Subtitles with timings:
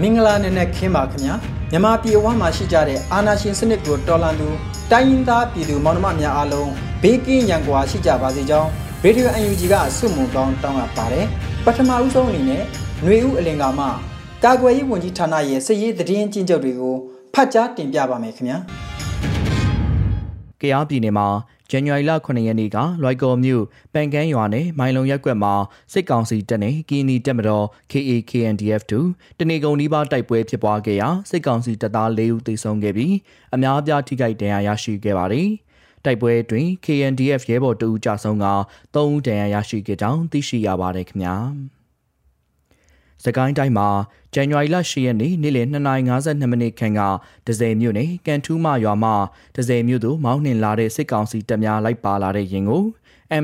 [0.00, 1.34] မင်္ဂလာနဲ့နဲ့ခင်းပါခင်ဗျာ
[1.70, 4.48] မြန်မာပြည်ဝမှာရှိကြတဲ့အာနာရှင်စနစ်ကိုတော်လှန်သူ
[4.90, 6.70] တိုင်းရင်းသားပြည်သူမောင်နှမများအားလုံး
[7.02, 8.70] ဘေးကင်းရန်ကွာရှိကြပါစေကြောင်း
[9.04, 11.26] ရေဒီယို UNG ကဆုမွန်ကောင်းတောင်းအပ်ပါတယ်
[11.64, 12.62] ပထမဦးဆုံးအနေနဲ့
[13.02, 13.86] ຫນွေဦးအလင်ကမှ
[14.44, 16.96] ကာကွယ်ရေးဝန်ကြီးဌာနရဲ့စစ်ရေးသတင်းကျဉ်းချုပ်တွေကို
[17.34, 18.58] ဖတ်ကြားတင်ပြပါမယ်ခင်ဗျာ
[20.60, 21.26] ကရားပြည်နယ်မှာ
[21.70, 25.54] ဇန်နဝါရီလ9ရက်နေ့ကလွိုက်ကော်မြို့ပန်ကန်းရွာနယ်မိုင်လုံရက်ကွက်မှာ
[25.92, 33.14] စစ်ကောင်စီတပ်နဲ့ကီနီတပ်မတော် KAKNDF တို့တနေကုန်နီးပါးတိုက်ပွဲဖြစ်ပွားခဲ့ရာစစ်ကောင်စီတပ်သား၄ဦးသေဆုံးခဲ့ပြီး
[33.54, 35.48] အများအပြားထိခိုက်ဒဏ်ရာရရှိခဲ့ပါတယ်။
[36.04, 38.46] တိုက်ပွဲတွင် KNDF ရဲဘော်တဦးကြဆုံးက
[38.94, 41.36] 3ဦးဒဏ်ရာရရှိခဲ့ကြောင်းသိရှိရပါတယ်ခင်ဗျာ။
[43.24, 43.88] စကိုင်းတိုင်းမှာ
[44.34, 47.00] ဇန်နဝါရီလ10ရက်နေ့နေ့လယ်2:52မိနစ်ခန့်က
[47.46, 49.12] ဒဇယ်မြို့နယ်ကန်ထူးမရွာမှ
[49.56, 52.82] ဒဇယ်မြို့သို့မောင်းနှင်လာတဲ့စစ်ကောင်စီတပ်များလိုက်ပါလာတဲ့ရင်ကို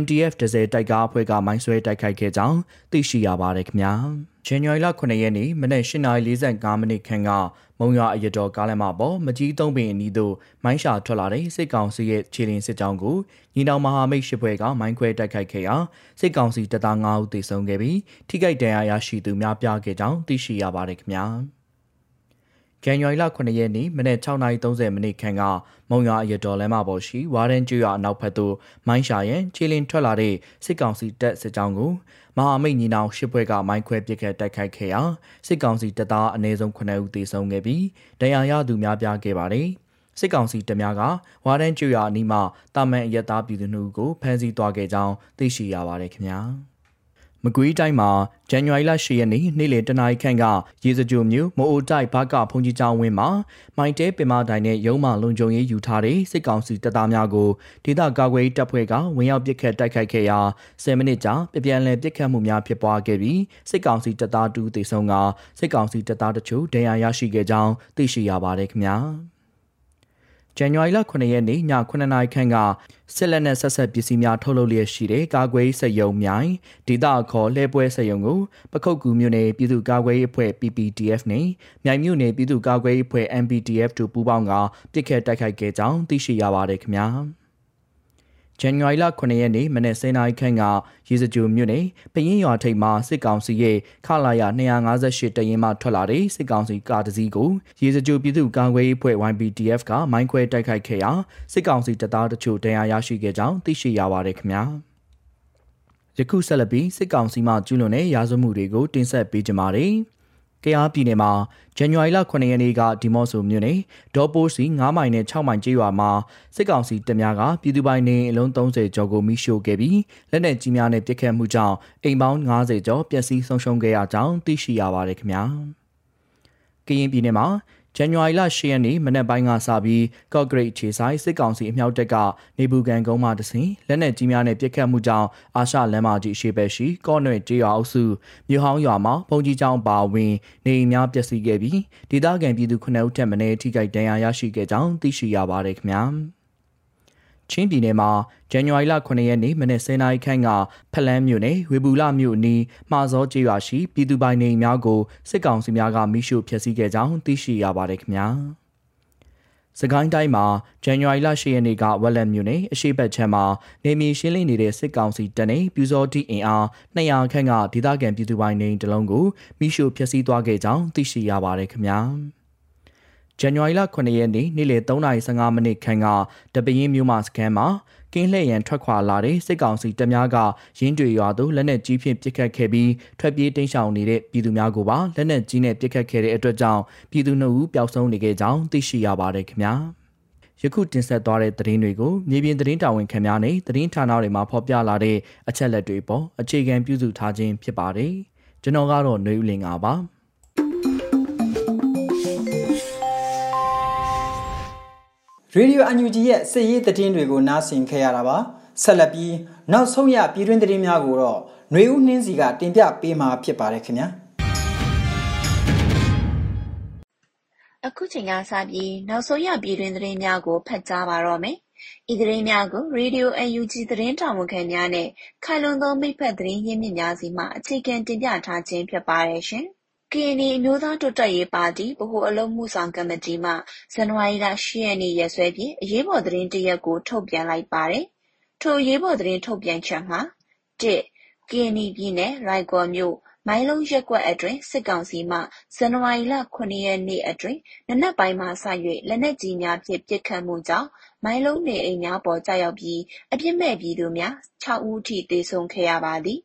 [0.00, 2.58] MDF ဒဇယ်တိုက်ကားအဖွဲ့ကမိုင်းဆွဲတိုက်ခိုက်ခဲ့ကြောင်း
[2.90, 3.92] သိရှိရပါတယ်ခင်ဗျာ။
[4.50, 7.30] ဇန်နဝါရီလ9ရက်နေ့မနက်8:45မိနစ်ခန့်က
[7.78, 13.16] မုံရွာအရတော်ကားလမ်းမပေါ်မကြီးသုံးပင်အနီးသို့မိုင်းရှာထွက်လာတဲ့စစ်ကောင်စီရဲ့ခြေလင်းစစ်ကြောင်းကို
[13.54, 15.76] ညီနောင်မဟာမိတ်ရှစ်ဘွဲကမိုင်းခွဲတိုက်ခိုက်ခဲ့ရာ
[16.20, 21.24] စစ်ကောင်စီတပ်သား9ဦးသေဆုံးခဲ့ပြီးထိခိုက်ဒဏ်ရာရရှိသူများပြားခဲ့ကြောင်းသိရှိရပါတယ်ခင်ဗျာ။
[22.84, 25.42] ဇန်နဝါရီလ9ရက်နေ့မနက်6:30မိနစ်ခန့်က
[25.90, 28.54] မုံရွာအရတော်လမ်းမပေါ်ရှိဝါရန်ကျွော်အနောက်ဘက်သို့
[28.88, 30.34] မိုင်းရှာရန်ခြေလင်းထွက်လာတဲ့
[30.64, 31.92] စစ်ကောင်စီတပ်စစ်ကြောင်းကို
[32.38, 35.00] မဟာမိတ်ညီနောင်ရှစ်ဘွဲကမိုင်းခွဲပစ်ခတ်တိုက်ခိုက်ခဲ့ရာ
[35.46, 37.84] စစ်ကောင်စီတပ်သားအနည်းဆုံး9ဦးသေဆုံးခဲ့ပြီး
[38.20, 39.68] ဒဏ်ရာရသူများပြားခဲ့ပါတယ်။
[40.18, 41.02] စစ်ကောင်စီတပ်များက
[41.46, 42.38] ဝါရန်ကျွော်အနီးမှ
[42.74, 46.40] တာမန်အရက်သားပြည်သူတို့ကိုဖမ်းဆီးသွားခဲ့ကြောင်းသိရှိရပါတယ်ခင်ဗျာ။
[47.44, 48.10] မကွေးတိုင်းမှာ
[48.50, 50.44] ဇန်နဝါရီလ10ရက်နေ့နေ့လယ်တနာရီခန့်က
[50.84, 53.28] ရေစကြိုမျိုးမိုးအိုတိုက်ဘာကဖုန်ကြီးကျောင်းဝင်းမှာ
[53.76, 57.48] မိုင်တဲပင်မတိုင်နဲ့ရုံးမလုံခြုံရေးယူထားတဲ့စစ်ကောင်စီတပ်သားများကို
[57.84, 60.38] ဒေသကာကွယ်တပ်ဖွဲ့ကဝင်ရောက်ပစ်ခတ်တိုက်ခိုက်ခဲ့ရာ
[60.82, 65.14] 10မိနစ်ကြာပြပြန်လည်ပစ်ခတ်မှုများဖြစ်ပွားခဲ့ပြီးစစ်ကောင်စီတပ်သားတူသေဆုံးက
[65.58, 68.98] စစ်ကောင်စီတပ်သားတချို့ဒဏ်ရာရရှိခဲ့ကြောင်းသိရှိရပါတယ်ခင်ဗျာ။
[70.58, 71.60] ဇန်နဝါရီလ9ရက်နေ့ည
[71.90, 72.56] 9နာရီခန့်က
[73.14, 76.50] စစ်လက်နက်ဆက်ဆက်ပစ္စည်းများထုတ်လုပ်လျက်ရှိတဲ့ကာကွယ်ရေးစက်ရုံမြိုင်
[76.88, 78.38] ဒေသအခေါ်လှဲပွဲစက်ရုံကို
[78.72, 81.46] ပခုတ်ကူမြို့နယ်ပြည်သူ့ကာကွယ်ရေးအဖွဲ့ PPDF နဲ့
[81.84, 84.52] မြိုင်မြို့နယ်ပြည်သူ့ကာကွယ်ရေးအဖွဲ့ MPDF တို့ပူးပေါင်းက
[84.92, 87.06] ပစ်ခတ်တိုက်ခိုက်ခဲ့ကြောင်းသိရှိရပါတယ်ခင်ဗျာ။
[88.62, 90.62] ဇန်နဝါရီလ9ရက်နေ့မနေ့10:00နာရီခန့်က
[91.08, 93.76] ရေစကြိုမြို့နယ်ပရင်ရွာထိပ်မှာစစ်ကောင်စီရဲ့
[94.06, 94.42] ခလာရ
[94.88, 101.12] 258တရင်မှထွက်လာတဲ့စစ်ကောင်စီကားတစ်စီးကိုရေစကြိုပြည်သူ့ကာကွယ်ရေးအဖွဲ့ YPDF ကမိုင်းခွဲတိုက်ခိုက်ခဲ့ရာ
[101.52, 104.62] စစ်ကောင်စီတပ်သားတချို့ဒဏ်ရာရရှိခဲ့ကြောင်းသိရှိရပါတယ်ခင်ဗျာ။
[106.18, 109.94] ယခုဆက်လက်ပြီးစစ်ကောင်စီမှကျူးလွန်တဲ့ရာဇဝမှုတွေကိုတင်ဆက်ပေးကြပါမယ်။
[110.64, 111.32] ကယားပြည်နယ်မှာ
[111.76, 113.78] ဇန်နဝါရီလ9ရက်နေ့ကဒီမော့ဆိုမြို့နယ်
[114.14, 116.10] ဒေါ်ပိုးစီ9မိုင်နဲ့6မိုင်ကျေးရွာမှာ
[116.56, 119.98] စစ်ကောင်စီတပ်များကပြည်သူပိုင်နေအလုံး30ကျော်ကိုမိရှို့ခဲ့ပြီး
[120.30, 125.42] လက်နက်ကြီးများနဲ့ပစ်ခတ်မှုကြောင့်အိမ်ပေါင်း90ကျော်ပျက်စီးဆုံးရှုံးခဲ့ရကြောင်းသိရှိရပါတယ်ခင်ဗျာ။
[126.86, 127.46] ကရင်ပြည်နယ်မှာ
[128.00, 130.04] ဇန်နဝါရီလ10ရက်နေ့မနက်ပိုင်းကစပြီး
[130.34, 132.14] ကော့ဂရိတ်ခြေဆိုင်စစ်ကောင်စီအမြောက်တပ်က
[132.58, 138.02] နေဘူကန်ကုန်းမှတဆင်လက်နက်ကြီးများနဲ့ပစ်ခတ်မှုကြောင့်အာရှလမ်းမကြီးရှေ့ဘက်ရှိကော့နွေကျေးရွာအုပ်စု
[138.48, 140.34] မြို့ဟောင်းရွာမှာဘုံကြီးကျောင်းပါဝင်
[140.64, 141.78] နေအိမ်များပျက်စီးခဲ့ပြီး
[142.10, 146.02] ဒေသခံပြည်သူ9ဦးထက်မနည်းထိခိုက်ဒဏ်ရာရရှိခဲ့ကြောင်းသိရှိရပါတယ်ခင်ဗျာ။
[147.50, 148.10] ချင်းပြည်နယ်မှာ
[148.50, 150.48] ဇန်နဝါရီလ9ရက်နေ့မနေ့10နာရီခန့်က
[150.92, 155.00] ဖလန်းမြို့နယ်ဝေဘူလမြို့အနီးမှာစောကျေးရွာရှိပြည်သူပိုင်နေများကို
[155.30, 158.28] စစ်ကောင်စီများကမိရှုဖျက်ဆီးခဲ့ကြောင်းသိရှိရပါတယ်ခင်ဗျာ။
[159.80, 160.46] စကိုင်းတိုင်းမှာ
[160.84, 163.44] ဇန်နဝါရီလ10ရက်နေ့ကဝက်လက်မြို့နယ်အရှိတ်ချမ်းမှာ
[163.84, 166.64] နေမီရှင်းလင်းနေတဲ့စစ်ကောင်စီတပ်နဲ့ပြူစောတိအင်အား
[166.96, 169.24] 200ခန့်ကဒေသခံပြည်သူပိုင်နေတလုံးကို
[169.58, 172.00] မိရှုဖျက်ဆီးသွားခဲ့ကြောင်းသိရှိရပါတယ်ခင်ဗျာ။
[173.40, 176.06] ဇန်နဝါရီလ9ရက်နေ့နေ့လယ်3:15မိနစ်ခန့်က
[176.54, 177.66] တပင်းမြို့မစခန်းမှာ
[178.12, 180.36] ကင်းလှည့်ရန်ထွက်ခွာလာတဲ့စစ်ကောင်စီတပ်များက
[180.78, 182.90] ရင်းတွေရွာသို့လက်နက်ကြီးဖြင့်ပစ်ခတ်ခဲ့ပြီး
[183.20, 189.74] ထွက်ပြေးတိမ်းရှောင်နေတဲ့ပြည်သူများကိုပါလက်နက်ကြီးနဲ့ပစ်ခတ်ခဲ့တဲ့အတွက်ကြောင့်ပြည်သူနှုတ်ဦးပျောက်ဆုံးနေခဲ့ကြောင်းသိရှိရပါတယ်ခင်ဗျာ
[190.62, 195.16] ယခုတင်ဆက်သွားတဲ့သတင်းတွေကိုမြေပြင်သတင်းတာဝန်ခံများနဲ့သတင်းဌာနတွေမှာဖော်ပြလာတဲ့
[195.48, 198.12] အချက်လက်တွေပေါ်အခြေခံပြုစုထားခြင်းဖြစ်ပါတယ်
[198.62, 199.94] ကျွန်တော်ကတော့ຫນွေဦးလင်ပါ
[205.54, 208.36] ရေဒီယိုအန်ယူဂျီရဲ့စစ်ရေးသတင်းတွေကိုနားဆင်ခဲ့ရတာပါ
[208.82, 209.34] ဆက်လက်ပြီး
[209.72, 211.38] နောက်ဆုံးရပြည်တွင်းသတင်းများကိုတော့
[211.72, 214.08] ຫນွေဦးနှင်းစီကတင်ပြပေးမှာဖြစ်ပါတယ်ခင်ဗျာ
[217.86, 221.56] အခုချိန်ကစပြီးနောက်ဆုံးရပြည်တွင်းသတင်းများကိုဖတ်ကြားပါတော့မယ်
[222.12, 223.30] ဤသတင်းများကိုရေဒီယို
[223.60, 225.08] UNG သတင်းတာဝန်ခံများနဲ့
[225.44, 229.66] ခိုင်လုံသောမိဖက်သတင်းရင်းမြစ်များစီမှအခြေခံတင်ပြထားခြင်းဖြစ်ပါတယ်ရှင်။
[230.14, 233.52] ကရင်နီအမျိုးသားတိုးတက်ရေးပါတီ ဗဟိုအလုပ်အမှုဆောင်ကော်မတီမှ
[233.94, 238.04] ဇန်နဝါရီလ ၈ ရက်နေ့ ရက်စွဲဖြင့် အရေးပေါ်သတင်းတစ်ရပ်ကို ထုတ်ပြန်လိုက်ပါတယ်။
[238.60, 240.20] ထိုအရေးပေါ်သတင်းထုတ်ပြန်ချက်မှာ
[240.80, 240.84] ၁
[241.50, 243.16] ကရင်နီပြည်နယ် လွိုင်ကော်မြို့
[243.46, 245.38] မိုင်းလုံးရပ်ကွက်အတွင်း စစ်ကောင်စီမှ
[245.76, 248.64] ဇန်နဝါရီလ ၇ ရက်နေ့အတွင်း နံနက်ပိုင်းမှစ၍
[249.08, 250.88] လက်နက်ကြီးများဖြင့် ပစ်ခတ်မှုကြောင့်
[251.24, 253.00] မိုင်းလုံးနေအိမ်များပေါ် ကျရောက်ပြီး
[253.32, 254.34] အပြစ်မဲ့ပြည်သူများ
[254.64, 256.40] ၆ ဦးထိ သေဆုံးခဲ့ရပါသည်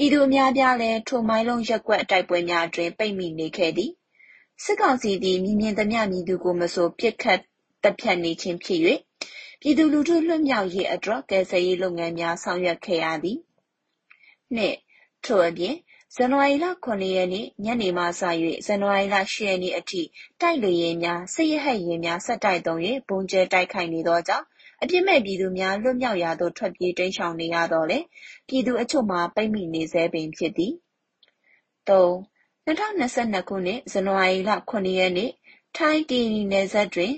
[0.00, 3.90] ပြည်သူအများအပြားလည်း ထိုမိုင်းလုံးရပ်ကွက်တိုက်ပွဲများအတွင်း ပိတ်မိနေခဲ့သည်။
[4.62, 7.40] စစ်ကောင်စီသည်မည်မြင်သမျှ မည်သူကိုမဆို ပစ်ခတ်
[7.82, 8.80] သတ်ဖြတ်နေခြင်းဖြစ်၍
[9.60, 13.38] ပြည်သူလူထုလွတ်မြောက်ရေးအတွက် ကယ်ဆယ်ရေးလုပ်ငန်းများ ဆောင်ရွက်ခဲ့ရသည်။
[14.56, 14.58] ၂
[15.24, 15.74] ထို့အပြင်
[16.14, 18.22] ဇန်နဝါရီလ ၇ ရက်နေ့ ညနေမှစ၍
[18.66, 20.02] ဇန်နဝါရီလ ၈ ရက်နေ့အထိ
[20.40, 24.46] တိုက်လေယာဉ်များ၊စစ်ရဟတ်ယာဉ်များ ဆက်တိုက်သုံး၍ဗုံးကြဲတိုက်ခိုက်နေသောကြောင့်
[24.82, 28.04] အပြစ်မဲ့ပြည်သူများ လွတ်မြောက်ရာသို့ ထွက်ပြေးတိမ်းရှောင်နေရသော်လည်း
[28.48, 30.72] ပြည်သူအချို့မှာ ပိတ်မိနေဆဲပင်ဖြစ်သည်။
[31.88, 31.90] ၃
[32.66, 35.30] ၂၀၂၂ ခုနှစ် ဇန်နဝါရီလ ၇ ရက်နေ့
[35.76, 37.14] ထိုင်း-ကရင်နီနယ်စပ်တွင်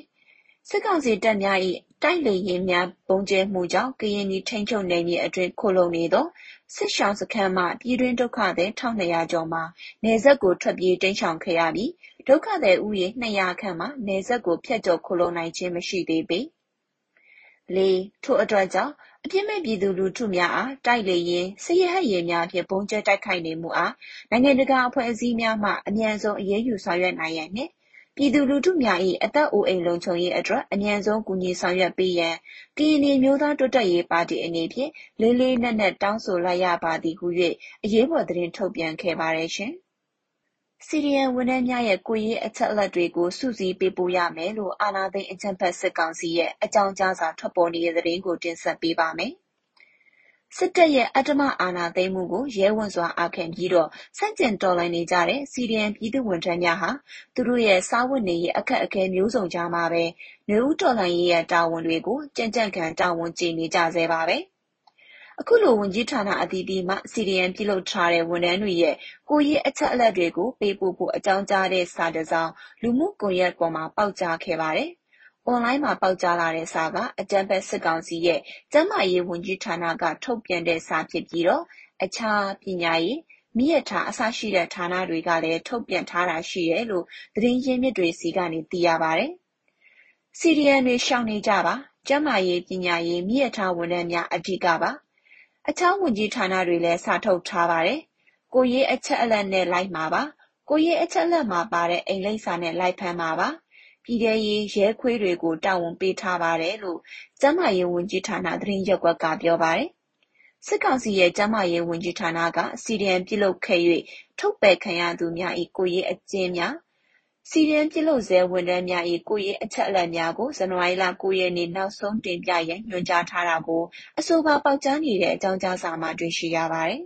[0.69, 1.59] စစ်ကောင်စီတပ်များ၏
[2.03, 6.27] တိုက်လေယာဉ်များ ဗုံးကြဲမှုကြောင့် ကရင်နီထိန်းချုပ်နယ်မြေအတွင်း ခိုလှုံနေသော
[6.75, 9.63] စစ်ရှောင်စခန်းမှ ပြည်တွင်းဒုက္ခသည် ၁၂၀၀ ကျော်မှာ
[10.05, 11.91] နယ်စပ်ကို ထွက်ပြေးတိမ်းရှောင်ခဲ့ရပြီး
[12.27, 16.41] ဒုက္ခသည်ဦးရေ ၂၀၀ ခန့်မှာ နယ်စပ်ကို ဖြတ်ကျော်ခိုလှုံနိုင်ခြင်း မရှိသေးပေ
[17.77, 17.79] ၄
[18.25, 18.93] ထို့အတွက်ကြောင့်
[19.25, 23.93] အပြစ်မဲ့ပြည်သူလူထုများအား တိုက်လေယာဉ်၊စစ်ရဟတ်ယာဉ်များဖြင့် ဗုံးကြဲတိုက်ခိုက်နေမှုအား
[24.31, 27.71] နိုင်ငံတကာအဖွဲ့အစည်းများမှ အမြန်ဆုံး အရေးယူဆောင်ရွက်နိုင်ရန်နှင့်
[28.17, 32.35] ပြည်သူလူထုများ၏အသက်အိုအိမ်လုံခြုံရေးအတွက် အမြန်ဆုံး ကူညီဆောင်ရွက်ပေးရန်
[32.79, 34.91] ကရင်နီအမျိုးသားတိုးတက်ရေးပါတီအနေဖြင့်
[35.21, 37.27] လေးလေးနက်နက် တောင်းဆိုလိုက်ရပါသည်ဟု၍
[37.85, 39.73] အရေးပေါ်သတင်းထုတ်ပြန်ခဲ့ပါတယ်ရှင်။
[40.87, 49.33] စီဒီအမ်ဝန်ထမ်းများရဲ့ ကိုယ်ရေးအချက်အလက်တွေကို စုစည်းပေးပို့ရမယ်လို့ အာဏာသိမ်း အကြမ်းဖက်စစ်ကောင်စီရဲ့ အကြောင်းကြားစာ ထွက်ပေါ်နေတဲ့သတင်းကို တင်ဆက်ပေးပါမယ်။
[50.57, 53.89] စစ်တပ်ရဲ့ အဓမ္မအာဏာသိမ်းမှုကို ရဲဝံ့စွာအာခံပြီးတော့
[54.19, 56.91] ဆန့်ကျင်တော်လှန်နေကြတဲ့စီဒီအမ်ပြည်သူဝန်ထမ်းများဟာ
[57.35, 60.05] သူတို့ရဲ့ စားဝတ်နေရေး အခက်အခဲမျိုးစုံကြားမှာပဲ
[60.49, 64.39] နေဦးတော်လှန်ရေးရဲ့ တာဝန်တွေကို ကြံ့ကြံ့ခံ တာဝန်ကျေနေကြဆဲပါပဲ။
[65.43, 68.95] အခုလို ဝန်ကြီးဌာနအသီးသီးမှ CDM ပြုလုပ်ထားတဲ့ ဝန်ထမ်းတွေရဲ့
[69.29, 72.51] ကိုယ်ရေးအချက်အလက်တွေကို ပေးပို့ဖို့ အကြောင်းကြားတဲ့ စာတစ်စောင်
[72.83, 74.91] လူမှုကွန်ရက်ပေါ်မှာ ပေါက်ကြားခဲ့ပါတယ်။
[75.47, 78.41] အွန်လိုင်းမှာ ပေါက်ကြားလာတဲ့စာက အကြမ်းဖက်စစ်ကောင်စီရဲ့
[78.73, 81.65] ကျန်းမာရေးဝန်ကြီးဌာနက ထုတ်ပြန်တဲ့စာဖြစ်ပြီးတော့
[82.05, 83.19] အခြား ပညာရေး၊
[83.57, 87.05] မီးရထား အစရှိတဲ့ ဌာနတွေကလည်း ထုတ်ပြန်ထားတာရှိတယ်လို့
[87.35, 89.33] သတင်းရင်းမြစ်တွေဆီကနေ သိရပါတယ်။
[90.39, 91.75] CDM တွေ ရှောင်နေကြပါ။
[92.09, 94.93] ကျန်းမာရေး၊ပညာရေး၊မီးရထားဝန်ထမ်းများ အဓိကပါ
[95.69, 98.01] အခြားဝန်ကြီးဌာနတွေလည်း စာထုတ်ထားပါတယ်။
[98.55, 100.23] ကိုယ်ရေးအချက်အလက်နဲ့ လိုက်မှာပါ။
[100.69, 103.49] ကိုယ်ရေးအချက်အလက်မှာပါတဲ့ အိမ်လိပ်စာနဲ့ လိုက်ဖမ်းမှာပါ။
[104.05, 106.99] ပြည်ထဲရေး ရဲခွေးတွေကို တာဝန်ပေးထားပါတယ်လို့
[107.41, 109.89] ကျန်းမာရေးဝန်ကြီးဌာန သတင်းရပ်ကွက်က ပြောပါတယ်။
[110.67, 113.81] စစ်ကောင်စီရဲ့ ကျန်းမာရေးဝန်ကြီးဌာနက CDM ပြုလုပ်ခဲ့၍
[114.39, 116.75] ထုတ်ပယ်ခံရသူများ၏ကိုယ်ရေးအကျဉ်းများ
[117.53, 123.83] စီဒီအမ်ပြုလုပ်ဆဲ ဝန်ထမ်းများ၏ကိုယ်ရေးအချက်အလက်များကို ဇန်နဝါရီလ9ရက်နေ့ နောက်ဆုံးတင်ပြရန် ညွှန်ကြားထားတာကို
[124.19, 127.03] အဆိုပါ ပေါက်ကြားနေတဲ့ အကြောင်းကြားစာမှာ တွေ့ရှိရပါတယ်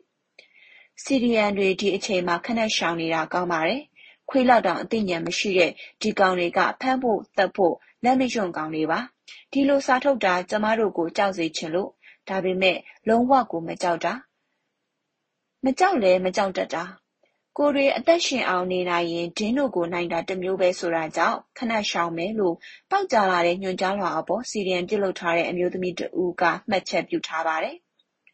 [1.04, 3.82] ။CDM တွေ ဒီအချိန်မှာခဏရှောင်နေတာ ကောင်းပါတယ်။
[4.30, 5.70] ခွေးလောက်တောင် အသိဉာဏ်မရှိတဲ့
[6.00, 7.74] ဒီကောင်တွေက ဖမ်းဖို့တက်ဖို့
[8.04, 9.00] လက်မရွံ့ကောင်တွေပါ။
[9.52, 11.90] ဒီလိုစာထုတ်တာ ကျမတို့ကို ကြောက်စေချင်လို့
[12.28, 14.12] ဒါပေမဲ့ လုံးဝကို မကြောက်တာ
[15.64, 16.84] မကြောက်လဲမကြောက်တတ်တာ
[17.58, 22.54] ကိုယ်တွေ အသက်ရှင်အောင်နေနိုင်ရင် ဒင်းတို့ကို နိုင်တာတမျိုးပဲဆိုတာကြောင့် ခဏရှောင်မယ်လို့
[22.90, 27.76] ပေါက်ကြားလာတဲ့ ညွှန်ကြားလွှာအပေါ်စီဒီအမ်ပြုလုပ်ထားတဲ့ အမျိုးသမီးတဦးက မှတ်ချက်ပြုထားပါတယ်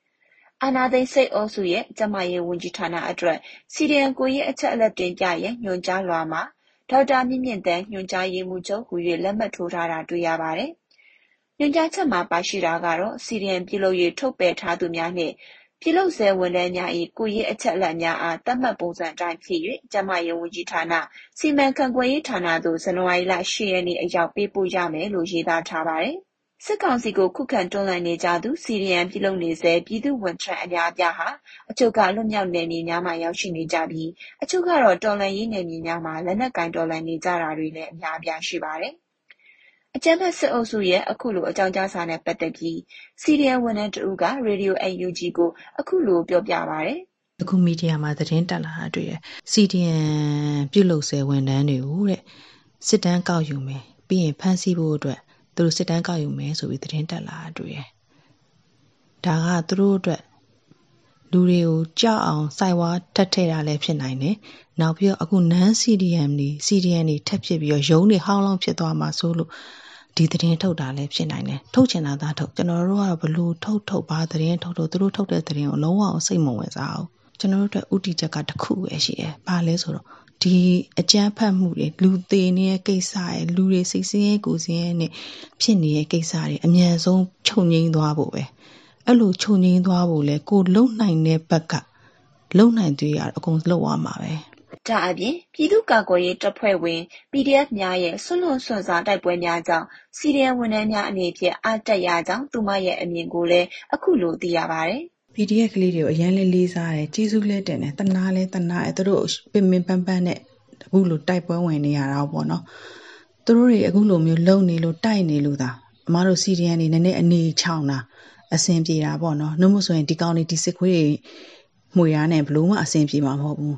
[0.63, 3.39] ။အာနာသိန်းစိတ်အုပ်စုရဲ့ ကျမရေးဝန်ကြီးဌာနအတွက်
[3.75, 6.43] စီဒီအမ်ကိုရဲ့အချက်အလက် တင်ပြရဲ့ညွှန်ကြားလွှာမှာ
[6.91, 10.71] ဒေါက်တာမြင့်မြင့်တန်း ညွှန်ကြားရေးမှူးချုပ်ဟူ၍လက်မှတ်ထိုးထားတာ တွေ့ရပါတယ်။
[11.59, 15.33] ညွှန်ကြားချက်မှာ ပါရှိတာကတော့စီဒီအမ်ပြုလုပ်ရေး ထုတ်ပယ်ထားသူများနဲ့
[15.83, 19.61] ပြုလုပ်ဆဲဝန်ထမ်းများ၏ကိုယ်ရေးအချက်အလက်များအား သတ်မှတ်ပုံစံအတိုင်းဖြစ်၍
[19.93, 20.83] ကျန်းမာရေးဝန်ကြီးဌာန၊
[21.39, 26.17] စီမံခန့်ခွဲရေးဌာနသို့ ဇန်နဝါရီလ ၈ ရက်နေ့အရောက် ပေးပို့ရမယ်လို့ ရေးသားထားပါတယ်
[26.65, 31.29] စစ်ကောင်စီကို ခုခံတွန်းလှန်နေကြသူ CDM ပြုလုပ်နေဆဲ ပြည်သူ့ဝန်ထမ်းအများအပြားဟာ
[31.71, 34.11] အချို့က လွတ်မြောက်နယ်မြေများမှာ ရောက်ရှိနေကြပြီး
[34.43, 38.95] အချို့ကတော့ တော်လှန်ရေးနယ်မြေများမှာ လက်နက်ကင်တော်လှန်နေကြတာတွေလည်း အများအပြားရှိပါတယ်။
[39.97, 42.77] အကြမ်းဖက်စစ်အုပ်စုရဲ့ အခုလို အကြောင်းကြားစာနဲ့ပတ်သက်ပြီး
[43.23, 46.99] CDM ဝန်ထမ်းတဦးက Radio UNG ကို အခုလို ပြောပြပါတယ်။
[47.43, 49.21] အခု မီဒီယာမှာ သတင်းတက်လာတာတွေ့တယ်။
[49.53, 52.23] CDM ပြုလုပ်ဆဲ ဝန်ထမ်းတွေကိုတဲ့
[52.89, 55.21] စစ်တမ်းကောက်ယူမယ် ပြီးရင် ဖမ်းဆီးဖို့အတွက်
[55.55, 57.87] သူတို့ စစ်တမ်းကောက်ယူမယ်ဆိုပြီး သတင်းတက်လာတာတွေ့တယ်။
[59.25, 60.23] ဒါက သူတို့အတွက်
[61.33, 64.37] လူတွေကို ကြောက်အောင်စိုက်ဝါးထက်ထဲတာလည်း ဖြစ်နိုင်တယ်။
[64.81, 69.51] နောက်ပြီးတော့ အခု non CDM တွေ CDM တွေ ထပ်ဖြစ်ပြီးတော့ ရုံးတွေ ဟောင်းလောင်းဖြစ်သွားမှာဆိုလို့
[70.17, 80.07] ဒီသတင်းထုတ်တာလည်းဖြစ်နိုင်တယ်ထုတ်ချင်တာသာထုတ်ကျွန်တော်တို့ကတော့ဘလို့ထုတ်ထုတ်ပါသတင်းထုတ်ထုတ်သူတို့ထုတ်တဲ့သတင်းကိုလုံးဝစိတ်မဝင်စားဘူးကျွန်တော်တို့အတွက်ဥတီချက်ကတစ်ခုပဲရှိတယ်။ဘာလဲဆိုတော့
[80.43, 80.57] ဒီ
[81.01, 85.11] အကြမ်းဖက်မှုတွေလူသေးနေတဲ့ကိစ္စရယ်လူတွေစိတ်ဆင်းရဲကိုယ်ဆင်းရဲနဲ့
[85.61, 88.43] ဖြစ်နေတဲ့ကိစ္စတွေအမြန်ဆုံးချုပ်ငိမ့်သွားဖို့ပဲ
[89.07, 91.75] အဲ့လိုချုပ်ငိမ့်သွားဖို့လဲကိုလုံနိုင်တဲ့ဘက်က
[92.59, 94.33] လုံနိုင်သေးရအကုန်လုံရမှာပဲ
[94.89, 97.01] ဒါအပြင် ပြည်သူ့ကာကွယ်ရေးတပ်ဖွဲ့ဝင်
[97.33, 105.03] PDF များရဲ့ဆွလွန်ဆွန်စား တိုက်ပွဲများကြောင့်စီရီယံဝန်ထမ်းများအနေဖြင့် အားတက်ရကြောင်း သူမရဲ့ အမြင်ကိုလည်း အခုလို သိရပါတယ်။
[105.35, 110.39] PDF ကလေးတွေကို အရန်လေးလေးစားတယ် ကျေးဇူးလည်းတင်တယ်တနာလည်းတနာတယ် သူတို့ ပင်ပင်ပန်းပန်းနဲ့
[110.85, 112.63] အခုလို တိုက်ပွဲဝင်နေရတာပေါ့နော်
[113.45, 115.71] သူတို့တွေ အခုလိုမျိုး လုံနေလို့ တိုက်နေလို့သာ
[116.09, 117.99] အမားတို့စီရီယန်နေနည်းနည်း အနေချောင်းတာ
[118.55, 121.07] အဆင်ပြေတာပေါ့နော်နှုတ်မဆိုရင် ဒီကောင်းနေဒီစစ်ခွေးတွေ
[121.97, 123.77] မှွေရနဲ့ဘလို့မှ အဆင်ပြေမှာ မဟုတ်ဘူး